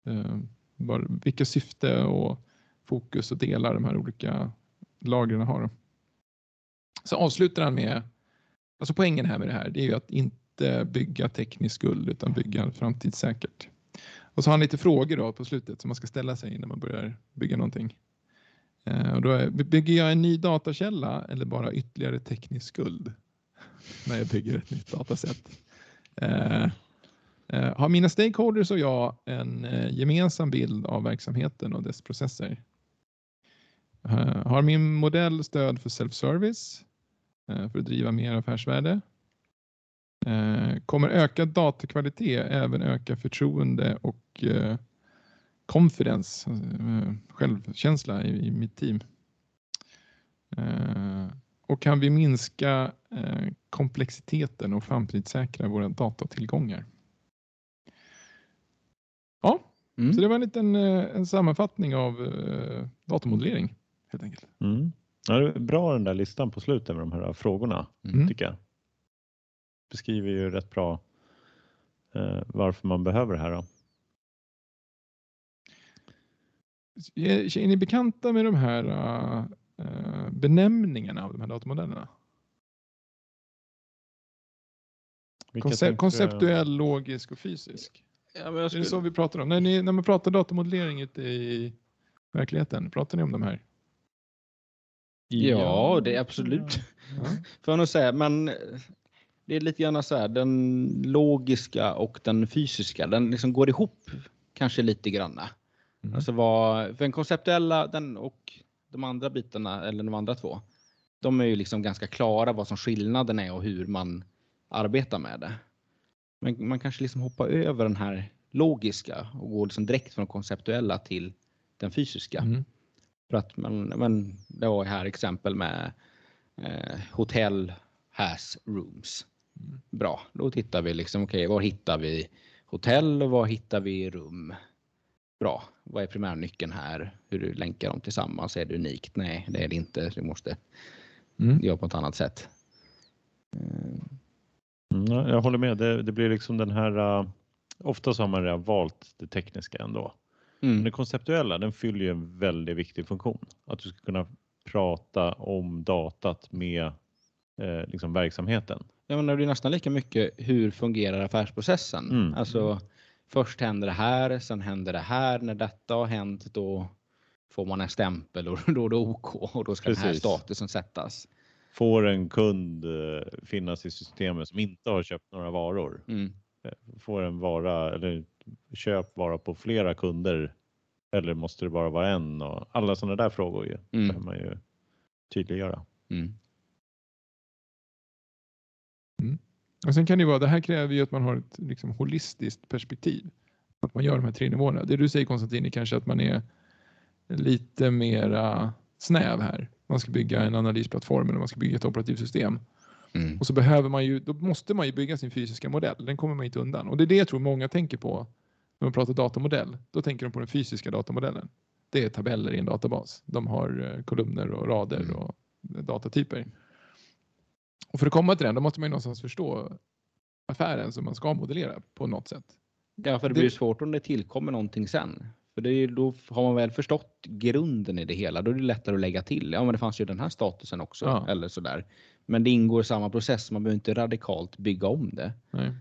eh, 0.04 0.14
eh, 0.14 0.38
var, 0.76 1.06
vilka 1.24 1.44
syfte 1.44 2.02
och 2.02 2.44
fokus 2.84 3.32
och 3.32 3.38
delar 3.38 3.74
de 3.74 3.84
här 3.84 3.96
olika 3.96 4.52
lagren 5.00 5.40
har. 5.40 5.62
då. 5.62 5.70
Så 7.04 7.16
avslutar 7.16 7.62
han 7.62 7.74
med, 7.74 8.02
alltså 8.78 8.94
poängen 8.94 9.26
här 9.26 9.38
med 9.38 9.48
det 9.48 9.52
här, 9.52 9.70
det 9.70 9.80
är 9.80 9.84
ju 9.84 9.94
att 9.94 10.10
inte 10.10 10.84
bygga 10.84 11.28
teknisk 11.28 11.74
skuld 11.74 12.08
utan 12.08 12.32
bygga 12.32 12.70
framtidssäkert. 12.70 13.68
Och 14.20 14.44
så 14.44 14.50
har 14.50 14.52
han 14.52 14.60
lite 14.60 14.78
frågor 14.78 15.16
då 15.16 15.32
på 15.32 15.44
slutet 15.44 15.80
som 15.80 15.88
man 15.88 15.94
ska 15.94 16.06
ställa 16.06 16.36
sig 16.36 16.58
när 16.58 16.66
man 16.66 16.78
börjar 16.78 17.16
bygga 17.34 17.56
någonting. 17.56 17.94
Eh, 18.84 19.12
och 19.12 19.22
då 19.22 19.30
är, 19.30 19.50
bygger 19.50 19.94
jag 19.94 20.12
en 20.12 20.22
ny 20.22 20.36
datakälla 20.36 21.24
eller 21.28 21.44
bara 21.44 21.72
ytterligare 21.72 22.20
teknisk 22.20 22.66
skuld 22.66 23.12
när 24.06 24.18
jag 24.18 24.26
bygger 24.26 24.56
ett 24.56 24.70
nytt 24.70 24.92
dataset? 24.92 25.48
Eh, 26.16 26.64
eh, 27.48 27.76
har 27.76 27.88
mina 27.88 28.08
stakeholders 28.08 28.70
och 28.70 28.78
jag 28.78 29.16
en 29.24 29.64
eh, 29.64 29.90
gemensam 29.90 30.50
bild 30.50 30.86
av 30.86 31.02
verksamheten 31.02 31.74
och 31.74 31.82
dess 31.82 32.02
processer? 32.02 32.62
Eh, 34.04 34.46
har 34.46 34.62
min 34.62 34.94
modell 34.94 35.44
stöd 35.44 35.80
för 35.80 35.90
self-service 35.90 36.80
eh, 36.80 36.87
för 37.56 37.78
att 37.78 37.84
driva 37.84 38.12
mer 38.12 38.32
affärsvärde? 38.32 39.00
Eh, 40.26 40.76
Kommer 40.86 41.08
ökad 41.08 41.48
datakvalitet 41.48 42.46
även 42.50 42.82
öka 42.82 43.16
förtroende 43.16 43.98
och 44.02 44.44
eh, 44.44 44.76
confidence, 45.66 46.50
eh, 46.50 47.12
självkänsla 47.28 48.24
i, 48.24 48.50
mitt 48.50 48.76
team? 48.76 49.00
Eh, 50.56 51.26
Och 51.66 51.82
kan 51.82 52.00
vi 52.00 52.10
minska 52.10 52.92
eh, 53.10 53.48
komplexiteten 53.70 54.72
och 54.72 54.84
framtidssäkra 54.84 55.68
våra 55.68 55.88
datatillgångar? 55.88 56.84
Ja, 59.42 59.64
Mm. 59.98 60.12
så 60.12 60.20
det 60.20 60.28
var 60.28 60.34
en 60.34 60.40
liten 60.40 60.76
eh, 60.76 61.04
en 61.16 61.26
sammanfattning 61.26 61.96
av 61.96 62.24
eh, 62.24 62.86
datamodellering 63.04 63.74
helt 64.08 64.22
enkelt. 64.22 64.46
Mm. 64.60 64.92
Ja, 65.28 65.38
det 65.38 65.48
är 65.48 65.58
bra 65.58 65.92
den 65.92 66.04
där 66.04 66.14
listan 66.14 66.50
på 66.50 66.60
slutet 66.60 66.96
med 66.96 67.02
de 67.02 67.12
här 67.12 67.32
frågorna 67.32 67.86
Mm. 68.04 68.28
tycker 68.28 68.44
jag. 68.44 68.56
Beskriver 69.90 70.28
ju 70.30 70.50
rätt 70.50 70.70
bra 70.70 71.00
eh, 72.14 72.42
varför 72.46 72.88
man 72.88 73.04
behöver 73.04 73.32
det 73.32 73.38
här. 73.40 73.50
Då. 73.50 73.64
Är, 77.14 77.58
är 77.58 77.66
ni 77.68 77.76
bekanta 77.76 78.32
med 78.32 78.44
de 78.44 78.54
här 78.54 78.84
eh, 79.76 80.30
benämningarna 80.30 81.24
av 81.24 81.32
de 81.32 81.40
här 81.40 81.48
datamodellerna? 81.48 82.08
Vilka 85.52 85.68
Konce- 85.68 85.78
tänker 85.78 85.90
du? 85.92 85.96
konceptuell, 85.96 86.76
logisk 86.76 87.32
och 87.32 87.38
fysisk. 87.38 88.04
Ja, 88.34 88.44
men 88.44 88.54
jag 88.54 88.58
Är 88.60 88.62
det 88.62 88.70
skulle, 88.70 88.84
så 88.84 89.00
vi 89.00 89.10
pratar 89.10 89.38
om? 89.40 89.48
När, 89.48 89.60
ni, 89.60 89.82
när 89.82 89.92
man 89.92 90.04
pratar 90.04 90.30
datamodellering 90.30 91.00
ute 91.00 91.22
i 91.22 91.72
verkligheten, 92.32 92.90
pratar 92.90 93.16
ni 93.16 93.22
om 93.24 93.32
de 93.32 93.42
här? 93.42 93.62
Ja, 95.28 96.00
det 96.04 96.14
är 96.14 96.20
absolut. 96.20 96.80
Ja. 97.16 97.24
Får 97.62 97.72
jag 97.72 97.78
nog 97.78 97.88
säga, 97.88 98.12
men 98.12 98.48
eh, 98.48 98.54
det 99.44 99.56
är 99.56 99.60
lite 99.60 99.82
grann 99.82 100.02
så 100.02 100.16
här, 100.16 100.28
den 100.28 101.02
logiska 101.06 101.94
och 101.94 102.20
den 102.22 102.46
fysiska, 102.46 103.06
den 103.06 103.30
liksom 103.30 103.52
går 103.52 103.68
ihop 103.68 104.10
kanske 104.52 104.82
lite 104.82 105.10
granna. 105.10 105.50
Mm. 106.04 106.14
Alltså 106.14 106.32
vad, 106.32 106.86
för 106.86 107.04
den 107.04 107.12
konceptuella 107.12 107.86
den 107.86 108.16
och 108.16 108.52
de 108.88 109.04
andra 109.04 109.30
bitarna, 109.30 109.84
eller 109.84 110.04
de 110.04 110.14
andra 110.14 110.34
två, 110.34 110.60
de 111.20 111.40
är 111.40 111.44
ju 111.44 111.56
liksom 111.56 111.82
ganska 111.82 112.06
klara 112.06 112.52
vad 112.52 112.68
som 112.68 112.76
skillnaden 112.76 113.38
är 113.38 113.52
och 113.52 113.62
hur 113.62 113.86
man 113.86 114.24
arbetar 114.68 115.18
med 115.18 115.40
det. 115.40 115.52
Men 116.40 116.68
man 116.68 116.80
kanske 116.80 117.02
liksom 117.02 117.20
hoppar 117.20 117.48
över 117.48 117.84
den 117.84 117.96
här 117.96 118.32
logiska 118.50 119.26
och 119.40 119.50
går 119.50 119.66
liksom 119.66 119.86
direkt 119.86 120.14
från 120.14 120.26
konceptuella 120.26 120.98
till 120.98 121.32
den 121.76 121.90
fysiska. 121.90 122.38
Mm. 122.38 122.64
För 123.30 123.36
att 123.36 123.56
man, 123.56 123.82
men 123.82 124.36
det 124.48 124.68
var 124.68 124.84
här 124.84 125.04
exempel 125.04 125.54
med 125.54 125.92
eh, 126.56 126.98
hotell 127.12 127.72
has 128.10 128.58
rooms. 128.64 129.26
Mm. 129.60 129.80
Bra, 129.90 130.20
då 130.32 130.50
tittar 130.50 130.82
vi 130.82 130.94
liksom, 130.94 131.22
okej, 131.22 131.46
var 131.46 131.60
hittar 131.60 131.98
vi 131.98 132.28
hotell 132.66 133.22
och 133.22 133.30
var 133.30 133.46
hittar 133.46 133.80
vi 133.80 134.10
rum? 134.10 134.54
Bra, 135.40 135.62
vad 135.84 136.02
är 136.02 136.06
primärnyckeln 136.06 136.72
här? 136.72 137.16
Hur 137.28 137.54
länkar 137.54 137.90
de 137.90 138.00
tillsammans? 138.00 138.56
Är 138.56 138.64
det 138.64 138.74
unikt? 138.74 139.16
Nej, 139.16 139.46
det 139.48 139.64
är 139.64 139.68
det 139.68 139.76
inte. 139.76 140.10
Vi 140.16 140.22
måste 140.22 140.56
Mm. 141.40 141.60
göra 141.60 141.76
på 141.76 141.86
ett 141.86 141.94
annat 141.94 142.14
sätt. 142.14 142.48
Eh, 143.56 144.18
Mm, 144.94 145.06
ja, 145.06 145.28
jag 145.28 145.40
håller 145.42 145.58
med. 145.58 145.76
Det, 145.78 146.02
det 146.02 146.12
blir 146.12 146.28
liksom 146.28 146.56
den 146.56 146.70
här, 146.70 146.98
uh, 147.20 147.28
ofta 147.78 148.14
så 148.14 148.22
har 148.22 148.28
man 148.28 148.42
redan 148.44 148.62
valt 148.62 149.14
det 149.16 149.26
tekniska 149.26 149.78
ändå. 149.78 150.14
Men 150.60 150.70
Mm. 150.70 150.84
det 150.84 150.90
konceptuella 150.90 151.58
den 151.58 151.72
fyller 151.72 151.98
ju 152.04 152.10
en 152.10 152.38
väldigt 152.38 152.76
viktig 152.76 153.06
funktion. 153.08 153.46
Att 153.66 153.78
du 153.78 153.88
ska 153.88 153.98
kunna 153.98 154.26
prata 154.64 155.32
om 155.32 155.84
datat 155.84 156.52
med 156.52 156.84
eh, 157.60 157.86
liksom 157.86 158.12
verksamheten. 158.12 158.84
Jag 159.06 159.16
menar, 159.16 159.36
det 159.36 159.44
är 159.44 159.46
nästan 159.46 159.72
lika 159.72 159.90
mycket 159.90 160.30
hur 160.36 160.70
fungerar 160.70 161.20
affärsprocessen? 161.20 162.10
Mm. 162.10 162.34
Alltså, 162.34 162.80
först 163.28 163.60
händer 163.60 163.86
det 163.88 163.92
här, 163.92 164.38
sen 164.38 164.60
händer 164.60 164.92
det 164.92 164.98
här. 164.98 165.38
När 165.38 165.54
detta 165.54 165.94
har 165.94 166.06
hänt 166.06 166.54
då 166.54 166.86
får 167.50 167.66
man 167.66 167.80
en 167.80 167.88
stämpel 167.88 168.48
och 168.48 168.58
då 168.66 168.84
är 168.86 168.88
det 168.88 168.96
OK 168.96 169.34
och 169.34 169.64
då 169.64 169.74
ska 169.74 169.88
den 169.88 169.96
här 169.98 170.06
Precis. 170.08 170.20
statusen 170.22 170.68
sättas. 170.68 171.28
Får 171.72 172.06
en 172.06 172.28
kund 172.28 172.84
eh, 172.84 173.22
finnas 173.42 173.86
i 173.86 173.90
systemet 173.90 174.48
som 174.48 174.58
inte 174.58 174.90
har 174.90 175.02
köpt 175.02 175.32
några 175.32 175.50
varor? 175.50 176.00
Mm. 176.08 176.32
Får 177.00 177.22
en 177.22 177.38
vara 177.38 177.94
eller 177.94 178.24
köp 178.72 179.16
vara 179.16 179.38
på 179.38 179.54
flera 179.54 179.94
kunder? 179.94 180.54
Eller 181.12 181.34
måste 181.34 181.64
det 181.64 181.70
bara 181.70 181.90
vara 181.90 182.08
en? 182.08 182.42
Och 182.42 182.68
alla 182.72 182.96
sådana 182.96 183.16
där 183.16 183.30
frågor 183.30 183.66
ju, 183.66 183.78
Mm. 183.92 184.08
behöver 184.08 184.24
man 184.24 184.34
ju 184.38 184.58
tydliggöra. 185.34 185.84
Mm. 186.10 186.34
Och 189.86 189.94
sen 189.94 190.06
kan 190.06 190.18
det 190.18 190.24
vara, 190.24 190.38
det 190.38 190.46
här 190.46 190.60
kräver 190.60 190.94
ju 190.94 191.02
att 191.02 191.10
man 191.10 191.22
har 191.22 191.36
ett 191.36 191.58
liksom, 191.58 191.90
holistiskt 191.90 192.68
perspektiv. 192.68 193.30
Att 193.80 193.94
man 193.94 194.04
gör 194.04 194.16
de 194.16 194.24
här 194.24 194.32
tre 194.32 194.48
nivåerna. 194.50 194.84
Det 194.84 194.96
du 194.96 195.08
säger 195.08 195.26
Konstantin 195.26 195.66
är 195.66 195.70
kanske 195.70 195.96
att 195.96 196.06
man 196.06 196.20
är 196.20 196.42
lite 197.28 197.90
mera 197.90 198.72
snäv 198.98 199.40
här. 199.40 199.68
Man 199.86 200.00
ska 200.00 200.12
bygga 200.12 200.42
en 200.42 200.54
analysplattform 200.54 201.28
eller 201.28 201.38
man 201.38 201.48
ska 201.48 201.60
bygga 201.60 201.76
ett 201.76 201.84
operativsystem. 201.84 202.60
Mm. 203.22 203.38
Och 203.38 203.46
så 203.46 203.52
behöver 203.52 203.88
man 203.88 204.04
ju, 204.04 204.20
då 204.20 204.32
måste 204.32 204.74
man 204.74 204.86
ju 204.86 204.92
bygga 204.92 205.16
sin 205.16 205.30
fysiska 205.30 205.68
modell. 205.68 206.04
Den 206.04 206.16
kommer 206.16 206.34
man 206.34 206.46
inte 206.46 206.58
undan. 206.58 206.88
Och 206.88 206.96
det 206.96 207.04
är 207.04 207.06
det 207.06 207.16
jag 207.16 207.28
tror 207.28 207.40
många 207.40 207.68
tänker 207.68 207.96
på 207.96 208.26
när 208.80 208.86
man 208.86 208.92
pratar 208.92 209.14
datamodell. 209.14 209.76
Då 209.90 210.02
tänker 210.02 210.26
de 210.26 210.32
på 210.32 210.38
den 210.38 210.48
fysiska 210.48 210.90
datamodellen. 210.90 211.48
Det 211.90 212.04
är 212.04 212.08
tabeller 212.08 212.52
i 212.54 212.58
en 212.58 212.64
databas. 212.66 213.22
De 213.26 213.46
har 213.46 213.94
eh, 213.96 214.02
kolumner 214.04 214.50
och 214.50 214.66
rader 214.68 215.00
Mm. 215.00 215.16
och 215.16 215.34
datatyper. 215.62 216.46
Och 217.92 217.98
för 218.00 218.06
att 218.06 218.12
komma 218.12 218.36
till 218.36 218.46
den, 218.46 218.54
då 218.54 218.60
måste 218.60 218.80
man 218.80 218.86
ju 218.86 218.90
någonstans 218.90 219.20
förstå 219.20 219.78
affären 220.46 220.92
som 220.92 221.04
man 221.04 221.14
ska 221.14 221.34
modellera 221.34 221.82
på 221.94 222.06
något 222.06 222.28
sätt. 222.28 222.44
Ja, 222.94 223.18
för 223.18 223.28
det 223.28 223.34
Det- 223.34 223.40
blir 223.40 223.50
svårt 223.50 223.82
om 223.82 223.90
det 223.90 224.00
tillkommer 224.00 224.52
någonting 224.52 224.88
sen. 224.88 225.26
För 225.54 225.60
det 225.62 225.70
är 225.70 225.88
då 225.88 226.14
har 226.28 226.42
man 226.42 226.54
väl 226.54 226.70
förstått 226.70 227.26
grunden 227.28 227.98
i 227.98 228.04
det 228.04 228.14
hela. 228.14 228.42
Då 228.42 228.50
är 228.50 228.54
det 228.54 228.62
lättare 228.62 228.94
att 228.94 229.00
lägga 229.00 229.22
till. 229.22 229.52
Ja, 229.52 229.64
men 229.64 229.72
det 229.72 229.78
fanns 229.78 230.00
ju 230.00 230.04
den 230.04 230.20
här 230.20 230.28
statusen 230.28 230.80
också. 230.80 231.04
Ja. 231.04 231.26
Eller 231.28 231.48
sådär. 231.48 231.86
Men 232.30 232.44
det 232.44 232.50
ingår 232.50 232.80
i 232.80 232.84
samma 232.84 233.10
process. 233.10 233.50
Man 233.50 233.62
behöver 233.62 233.74
inte 233.74 233.94
radikalt 233.94 234.58
bygga 234.58 234.88
om 234.88 235.10
det. 235.12 235.32
Nej. 235.50 235.72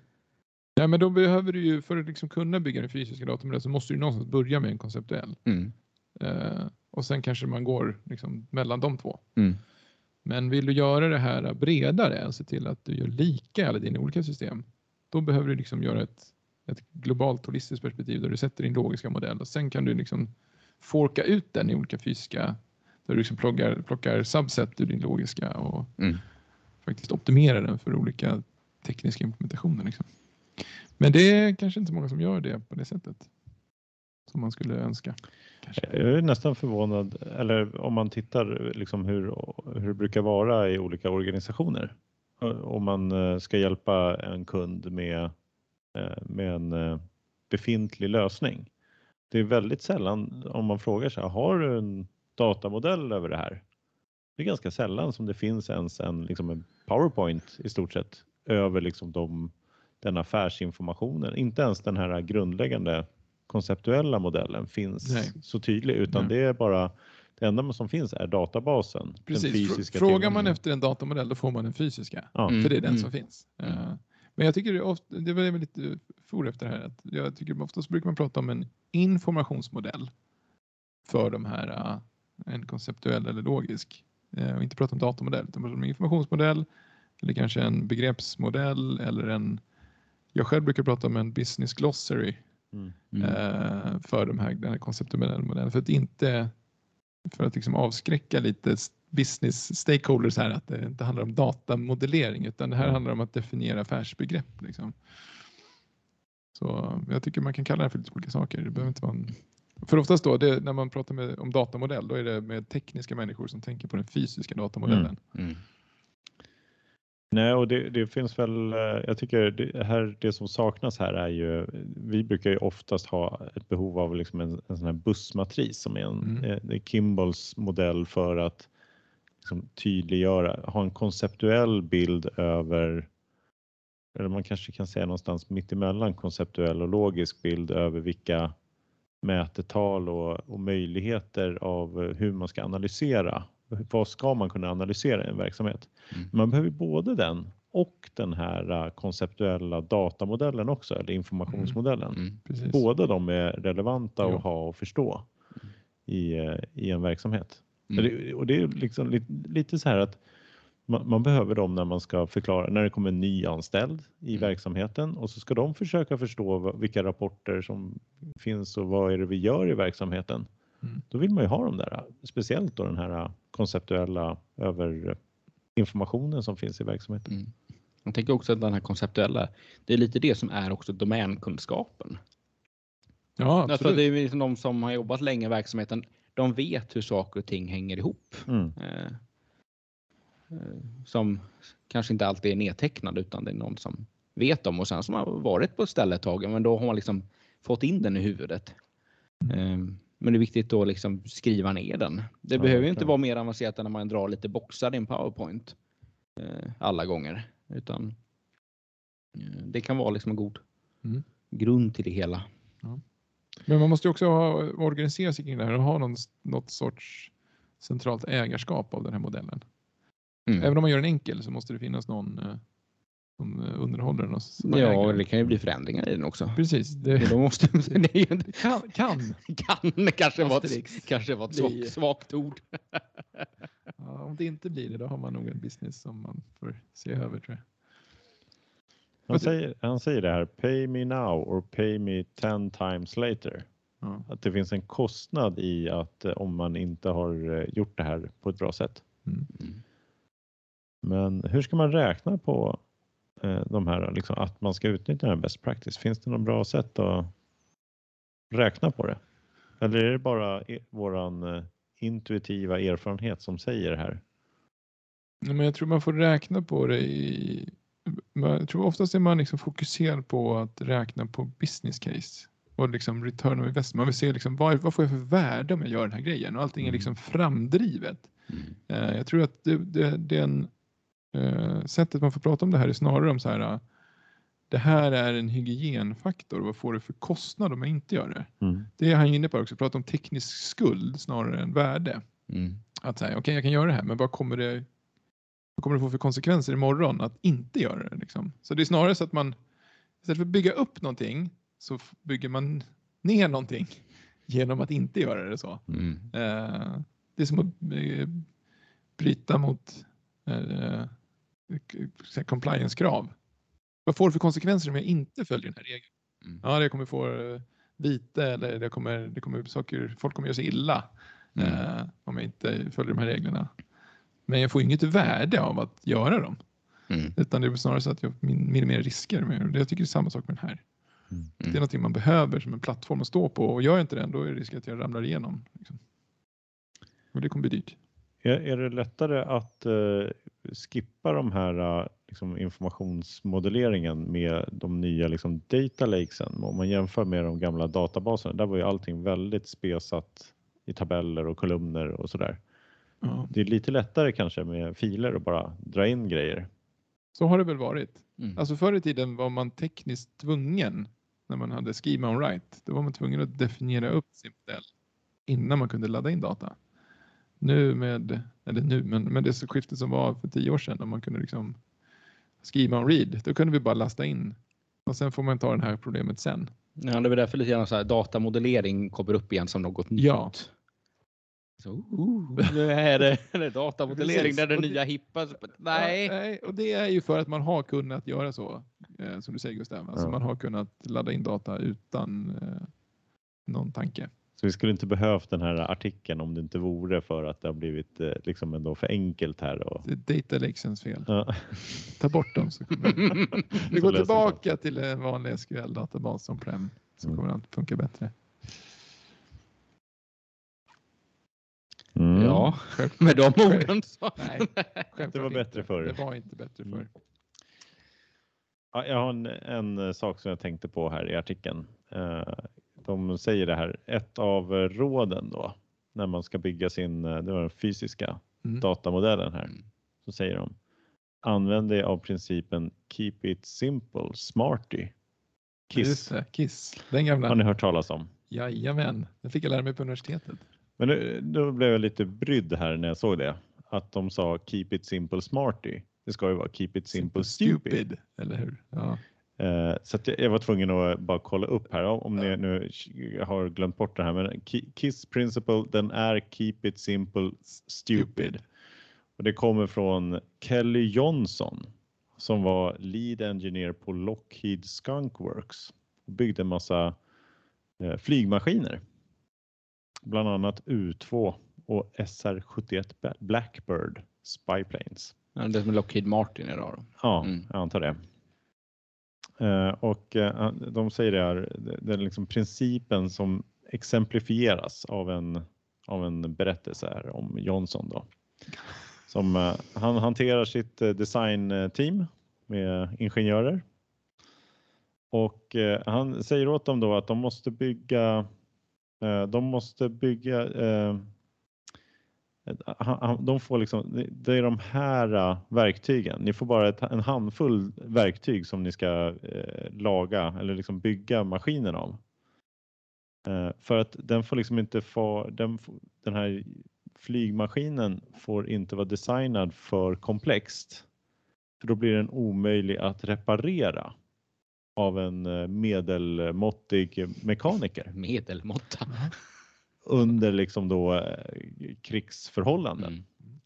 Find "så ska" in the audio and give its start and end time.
165.29-165.53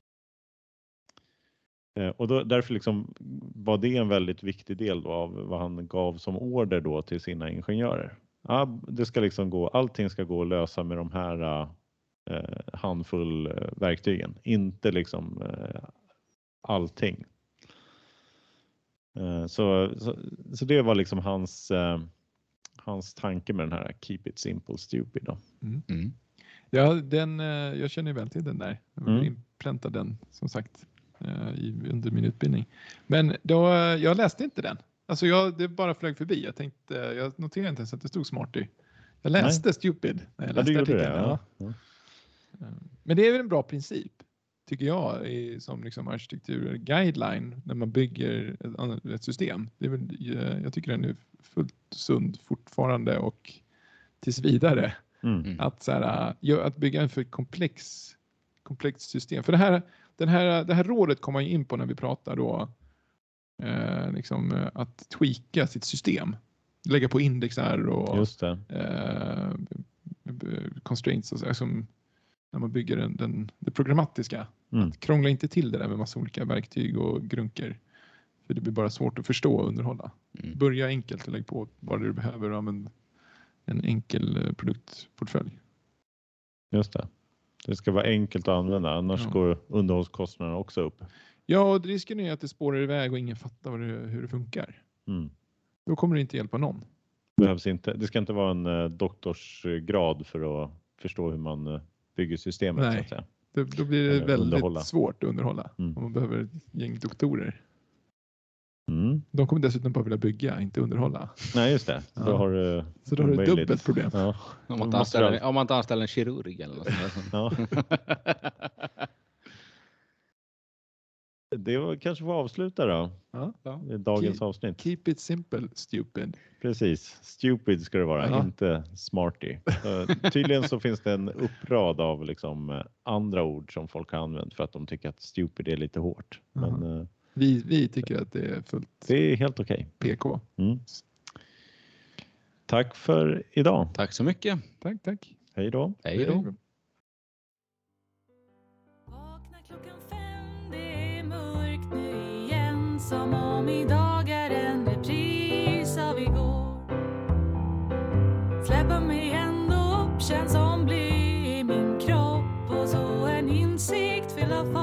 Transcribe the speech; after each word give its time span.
Eh, 1.96 2.16
Och 2.16 2.28
då, 2.28 2.44
därför 2.44 2.74
liksom 2.74 3.14
var 3.56 3.78
det 3.78 3.98
en 3.98 4.08
väldigt 4.08 4.44
viktig 4.44 4.78
del 4.78 5.02
då 5.02 5.10
av 5.10 5.34
vad 5.34 5.60
han 5.60 5.88
gav 5.88 6.18
som 6.18 6.38
order 6.38 6.82
då 6.82 7.02
till 7.02 7.20
sina 7.22 7.52
ingenjörer. 7.52 8.18
Ja, 8.48 8.80
det 8.88 9.06
ska 9.06 9.20
liksom 9.20 9.50
gå, 9.50 9.68
allting 9.68 10.10
ska 10.10 10.24
gå 10.24 10.42
att 10.42 10.48
lösa 10.48 10.84
med 10.84 10.98
de 10.98 11.12
här 11.12 11.68
eh, 12.30 12.50
handfull 12.74 13.48
eh, 13.48 13.70
verktygen, 13.78 14.36
inte 14.44 14.92
liksom 14.92 15.42
eh, 15.42 15.84
allting. 16.62 17.26
Eh, 19.16 19.46
så, 19.46 19.94
så, 19.98 20.16
så 20.54 20.66
det 20.66 20.82
var 20.82 20.96
liksom 20.96 21.20
hans, 21.20 21.72
eh, 21.72 22.00
hans 22.78 23.14
tanke 23.14 23.54
med 23.54 23.66
den 23.66 23.74
här 23.74 23.96
Keep 24.02 24.20
it 24.26 24.40
simple 24.40 24.78
stupid. 24.78 25.24
Då. 25.24 25.38
Mm. 25.62 26.14
Ja, 26.74 26.94
den, 26.94 27.40
eh, 27.40 27.46
jag 27.80 27.92
känner 27.92 28.14
väl 28.14 28.30
till 28.30 28.44
den 28.44 28.58
där. 28.58 28.80
Jag 28.94 29.08
Mm. 29.08 29.24
inpläntade 29.26 30.00
den 30.00 30.18
som 30.32 30.50
sagt 30.50 30.86
eh, 31.20 31.50
i, 31.56 31.76
under 31.92 32.12
min 32.12 32.26
utbildning. 32.26 32.66
Men 33.08 33.36
då, 33.44 33.68
eh, 33.74 33.76
jag 33.76 34.18
läste 34.18 34.44
inte 34.44 34.62
den. 34.62 34.78
Alltså 35.06 35.26
jag, 35.28 35.58
det 35.58 35.68
bara 35.68 35.94
flög 35.94 36.18
förbi. 36.18 36.44
Jag 36.44 36.56
tänkte, 36.56 36.96
jag 36.96 37.40
noterade 37.40 37.70
inte 37.70 37.80
ens 37.80 37.94
att 37.94 38.02
det 38.02 38.08
stod 38.08 38.28
smarty. 38.28 38.66
Jag 39.22 39.32
läste 39.32 39.74
stupid 39.74 40.22
när 40.38 40.48
jag 40.48 40.58
Ja, 40.58 40.62
du 40.64 40.74
läste 40.74 40.92
gjorde 40.92 41.04
det? 41.04 41.08
artikeln. 41.20 41.40
Ja. 41.58 41.74
Ja. 42.60 42.68
Men 43.04 43.18
det 43.18 43.28
är 43.28 43.32
väl 43.32 43.42
en 43.42 43.48
bra 43.50 43.64
princip, 43.64 44.12
tycker 44.70 44.86
jag, 44.86 45.28
i, 45.30 45.60
som 45.60 45.84
liksom 45.84 46.08
arkitektur 46.08 46.76
guideline 46.78 47.62
när 47.66 47.76
man 47.76 47.92
bygger 47.92 48.58
ett, 48.60 49.06
ett 49.06 49.24
system. 49.24 49.70
Det 49.78 49.86
är 49.86 49.90
väl, 49.90 50.18
jag 50.64 50.74
tycker 50.74 50.92
den 50.92 51.06
är 51.06 51.16
fullt 51.40 51.76
sund 51.92 52.38
fortfarande 52.44 53.18
och 53.18 53.54
tills 54.20 54.40
vidare. 54.40 54.94
Mm. 55.24 55.46
Mm. 55.46 55.60
Att, 55.60 55.84
så 55.84 55.92
här, 55.92 56.36
äh, 56.42 56.66
att 56.66 56.78
bygga 56.78 57.02
en 57.02 57.10
för 57.10 57.24
komplex, 57.24 58.10
komplext 58.64 59.10
system. 59.10 59.44
För 59.44 59.52
det 59.52 59.58
här, 59.58 59.82
den 60.16 60.30
här, 60.30 60.64
det 60.64 60.74
här 60.74 60.84
rådet 60.84 61.22
kommer 61.22 61.34
man 61.34 61.46
ju 61.46 61.52
in 61.52 61.66
på 61.66 61.78
när 61.78 61.86
vi 61.86 61.96
pratar 61.96 62.36
då 62.36 62.70
eh, 63.64 64.12
liksom, 64.12 64.70
att 64.74 65.10
tweaka 65.10 65.68
sitt 65.68 65.84
system. 65.84 66.36
Lägga 66.90 67.10
på 67.10 67.22
indexar 67.22 67.88
och 67.88 68.18
Just 68.18 68.40
det. 68.40 68.60
eh, 68.70 69.52
constraints. 70.84 71.32
Och 71.32 71.40
så, 71.40 71.46
här 71.46 71.54
som, 71.54 71.88
när 72.52 72.60
man 72.60 72.72
bygger 72.72 72.98
den, 72.98 73.16
den, 73.16 73.52
det 73.60 73.72
programmatiska. 73.72 74.48
Mm. 74.72 74.92
Krångla 74.92 75.30
inte 75.30 75.48
till 75.48 75.72
det 75.72 75.78
där 75.78 75.88
med 75.88 75.98
massa 75.98 76.20
olika 76.20 76.46
verktyg 76.46 76.98
och 76.98 77.24
grunker. 77.26 77.80
För 78.48 78.54
det 78.54 78.62
blir 78.62 78.74
bara 78.74 78.90
svårt 78.90 79.20
att 79.20 79.28
förstå 79.28 79.56
och 79.56 79.68
underhålla. 79.68 80.12
Mm. 80.44 80.58
Börja 80.58 80.88
enkelt 80.88 81.28
och 81.28 81.34
lägg 81.34 81.48
på 81.48 81.68
det 81.80 82.00
du 82.00 82.14
behöver 82.14 82.50
och 82.50 82.58
använd 82.58 82.90
en 83.66 83.86
enkel 83.86 84.38
eh, 84.48 84.54
produktportfölj. 84.54 85.60
Just 86.72 86.94
det. 86.94 87.08
Det 87.68 87.76
ska 87.76 87.92
vara 87.92 88.04
enkelt 88.04 88.48
att 88.48 88.54
använda, 88.54 88.90
annars 88.92 89.22
Ja. 89.26 89.30
går 89.30 89.58
underhållskostnaderna 89.68 90.58
också 90.58 90.82
upp. 90.82 91.04
Ja, 91.46 91.76
och 91.76 91.86
risken 91.86 92.20
är 92.20 92.32
att 92.34 92.42
det 92.42 92.48
spårar 92.48 92.82
iväg 92.82 93.12
och 93.12 93.20
ingen 93.20 93.36
fattar 93.36 93.78
det, 93.78 93.86
hur 93.86 94.22
det 94.22 94.28
funkar. 94.28 94.82
Mm. 95.08 95.30
Då 95.86 95.96
kommer 95.96 96.16
det 96.16 96.22
inte 96.22 96.38
hjälpa 96.38 96.58
någon. 96.58 96.86
Behövs 97.38 97.68
inte, 97.68 97.94
det 97.94 98.08
ska 98.08 98.20
inte 98.20 98.34
vara 98.34 98.52
en 98.52 98.66
eh, 98.66 98.86
doktorsgrad 98.90 100.28
för 100.28 100.64
att 100.64 100.72
förstå 101.02 101.30
hur 101.32 101.38
man 101.38 101.68
eh, 101.68 101.82
bygger 102.16 102.38
systemet. 102.38 102.84
Så 102.86 102.90
Nej. 102.92 103.00
att 103.00 103.10
säga. 103.10 103.24
Det, 103.54 103.64
då 103.78 103.86
blir 103.86 104.04
det 104.10 104.16
Eller 104.16 104.28
väldigt 104.28 104.46
underhålla. 104.54 104.80
svårt 104.80 105.24
att 105.24 105.30
underhålla. 105.30 105.70
Mm. 105.78 105.98
Om 105.98 106.04
man 106.04 106.14
behöver 106.14 106.44
ett 106.44 106.50
gäng 106.72 107.00
doktorer. 107.00 107.62
Mm. 108.88 109.22
De 109.32 109.48
kommer 109.48 109.62
dessutom 109.62 109.92
bara 109.92 110.04
vilja 110.04 110.18
bygga, 110.18 110.62
inte 110.62 110.82
underhålla. 110.82 111.30
Nej, 111.56 111.72
just 111.72 111.88
det. 111.88 112.04
Då 112.14 112.22
Ja. 112.32 112.38
har 112.38 112.50
du 112.52 112.84
Så 113.04 113.16
då 113.16 113.24
har 113.24 113.30
du 113.32 113.44
ett 113.44 113.50
dubbelt 113.50 113.86
problem. 113.86 114.10
Ja. 114.14 114.36
Om, 114.68 114.80
man 114.80 114.88
inte 114.88 114.98
anställer, 114.98 115.44
om 115.44 115.56
man 115.56 115.62
inte 115.64 115.76
anställer 115.76 116.02
en 116.02 116.08
kirurg 116.08 116.62
eller 116.62 116.76
något 116.76 116.88
sånt. 117.14 117.30
Ja. 117.32 117.52
Det 121.58 121.78
var 121.78 121.96
kanske 121.96 122.24
får 122.26 122.34
avsluta 122.34 122.86
då. 122.86 123.10
Ja. 123.32 123.54
i 123.90 123.98
Dagens 123.98 124.40
Keep- 124.40 124.46
avsnitt. 124.46 124.82
Keep 124.82 124.98
it 125.06 125.20
simple, 125.20 125.68
stupid. 125.74 126.38
Precis. 126.62 127.18
Stupid 127.22 127.82
ska 127.82 127.98
det 127.98 128.06
vara, 128.06 128.30
Ja. 128.30 128.44
inte 128.44 128.84
smarty. 128.96 129.58
Eh, 129.66 130.30
Tydligen 130.32 130.64
så 130.64 130.80
finns 130.80 131.00
det 131.00 131.12
en 131.14 131.30
upprad 131.30 132.02
av 132.02 132.26
liksom 132.26 132.70
eh, 132.70 132.82
andra 133.04 133.44
ord 133.44 133.74
som 133.74 133.88
folk 133.88 134.12
har 134.12 134.20
använt 134.20 134.54
för 134.54 134.64
att 134.64 134.72
de 134.74 134.88
tycker 134.88 135.10
att 135.10 135.22
stupid 135.22 135.68
är 135.68 135.78
lite 135.78 136.00
hårt. 136.00 136.40
Men 136.54 136.84
eh, 137.00 137.06
Vi, 137.34 137.64
vi 137.66 137.88
tycker 137.88 138.22
att 138.22 138.32
det 138.32 138.46
är 138.46 138.62
fullt 138.62 138.90
det 139.08 139.32
är 139.32 139.36
helt 139.38 139.60
okej. 139.60 139.88
PK. 140.00 140.40
Mm. 140.58 140.80
Tack 142.66 142.96
för 142.96 143.44
idag. 143.52 143.90
Tack 143.94 144.14
så 144.14 144.24
mycket. 144.24 144.60
Tack, 144.80 144.98
tack. 145.04 145.36
Hej 145.56 145.72
då. 145.72 145.94
Hej 146.04 146.26
då. 146.26 146.34
Vakna 149.06 149.58
klockan 149.68 150.00
fem, 150.10 150.72
det 150.72 151.18
är 151.18 151.24
mörkt 151.24 151.94
nu 151.94 152.44
igen 152.46 153.00
Som 153.00 153.34
om 153.34 153.70
idag 153.70 154.30
är 154.30 154.50
en 154.50 154.86
repris 154.86 155.98
av 155.98 156.20
igår 156.20 156.88
Släppa 158.66 159.00
mig 159.00 159.32
ändå 159.32 159.76
upp, 159.76 160.22
känns 160.22 160.52
som 160.52 160.86
bly 160.86 161.10
i 161.60 161.64
min 161.64 162.00
kropp 162.00 162.80
Och 162.82 162.90
så 162.90 163.26
en 163.26 163.50
insikt 163.50 164.32
fylld 164.32 164.54
av 164.54 164.74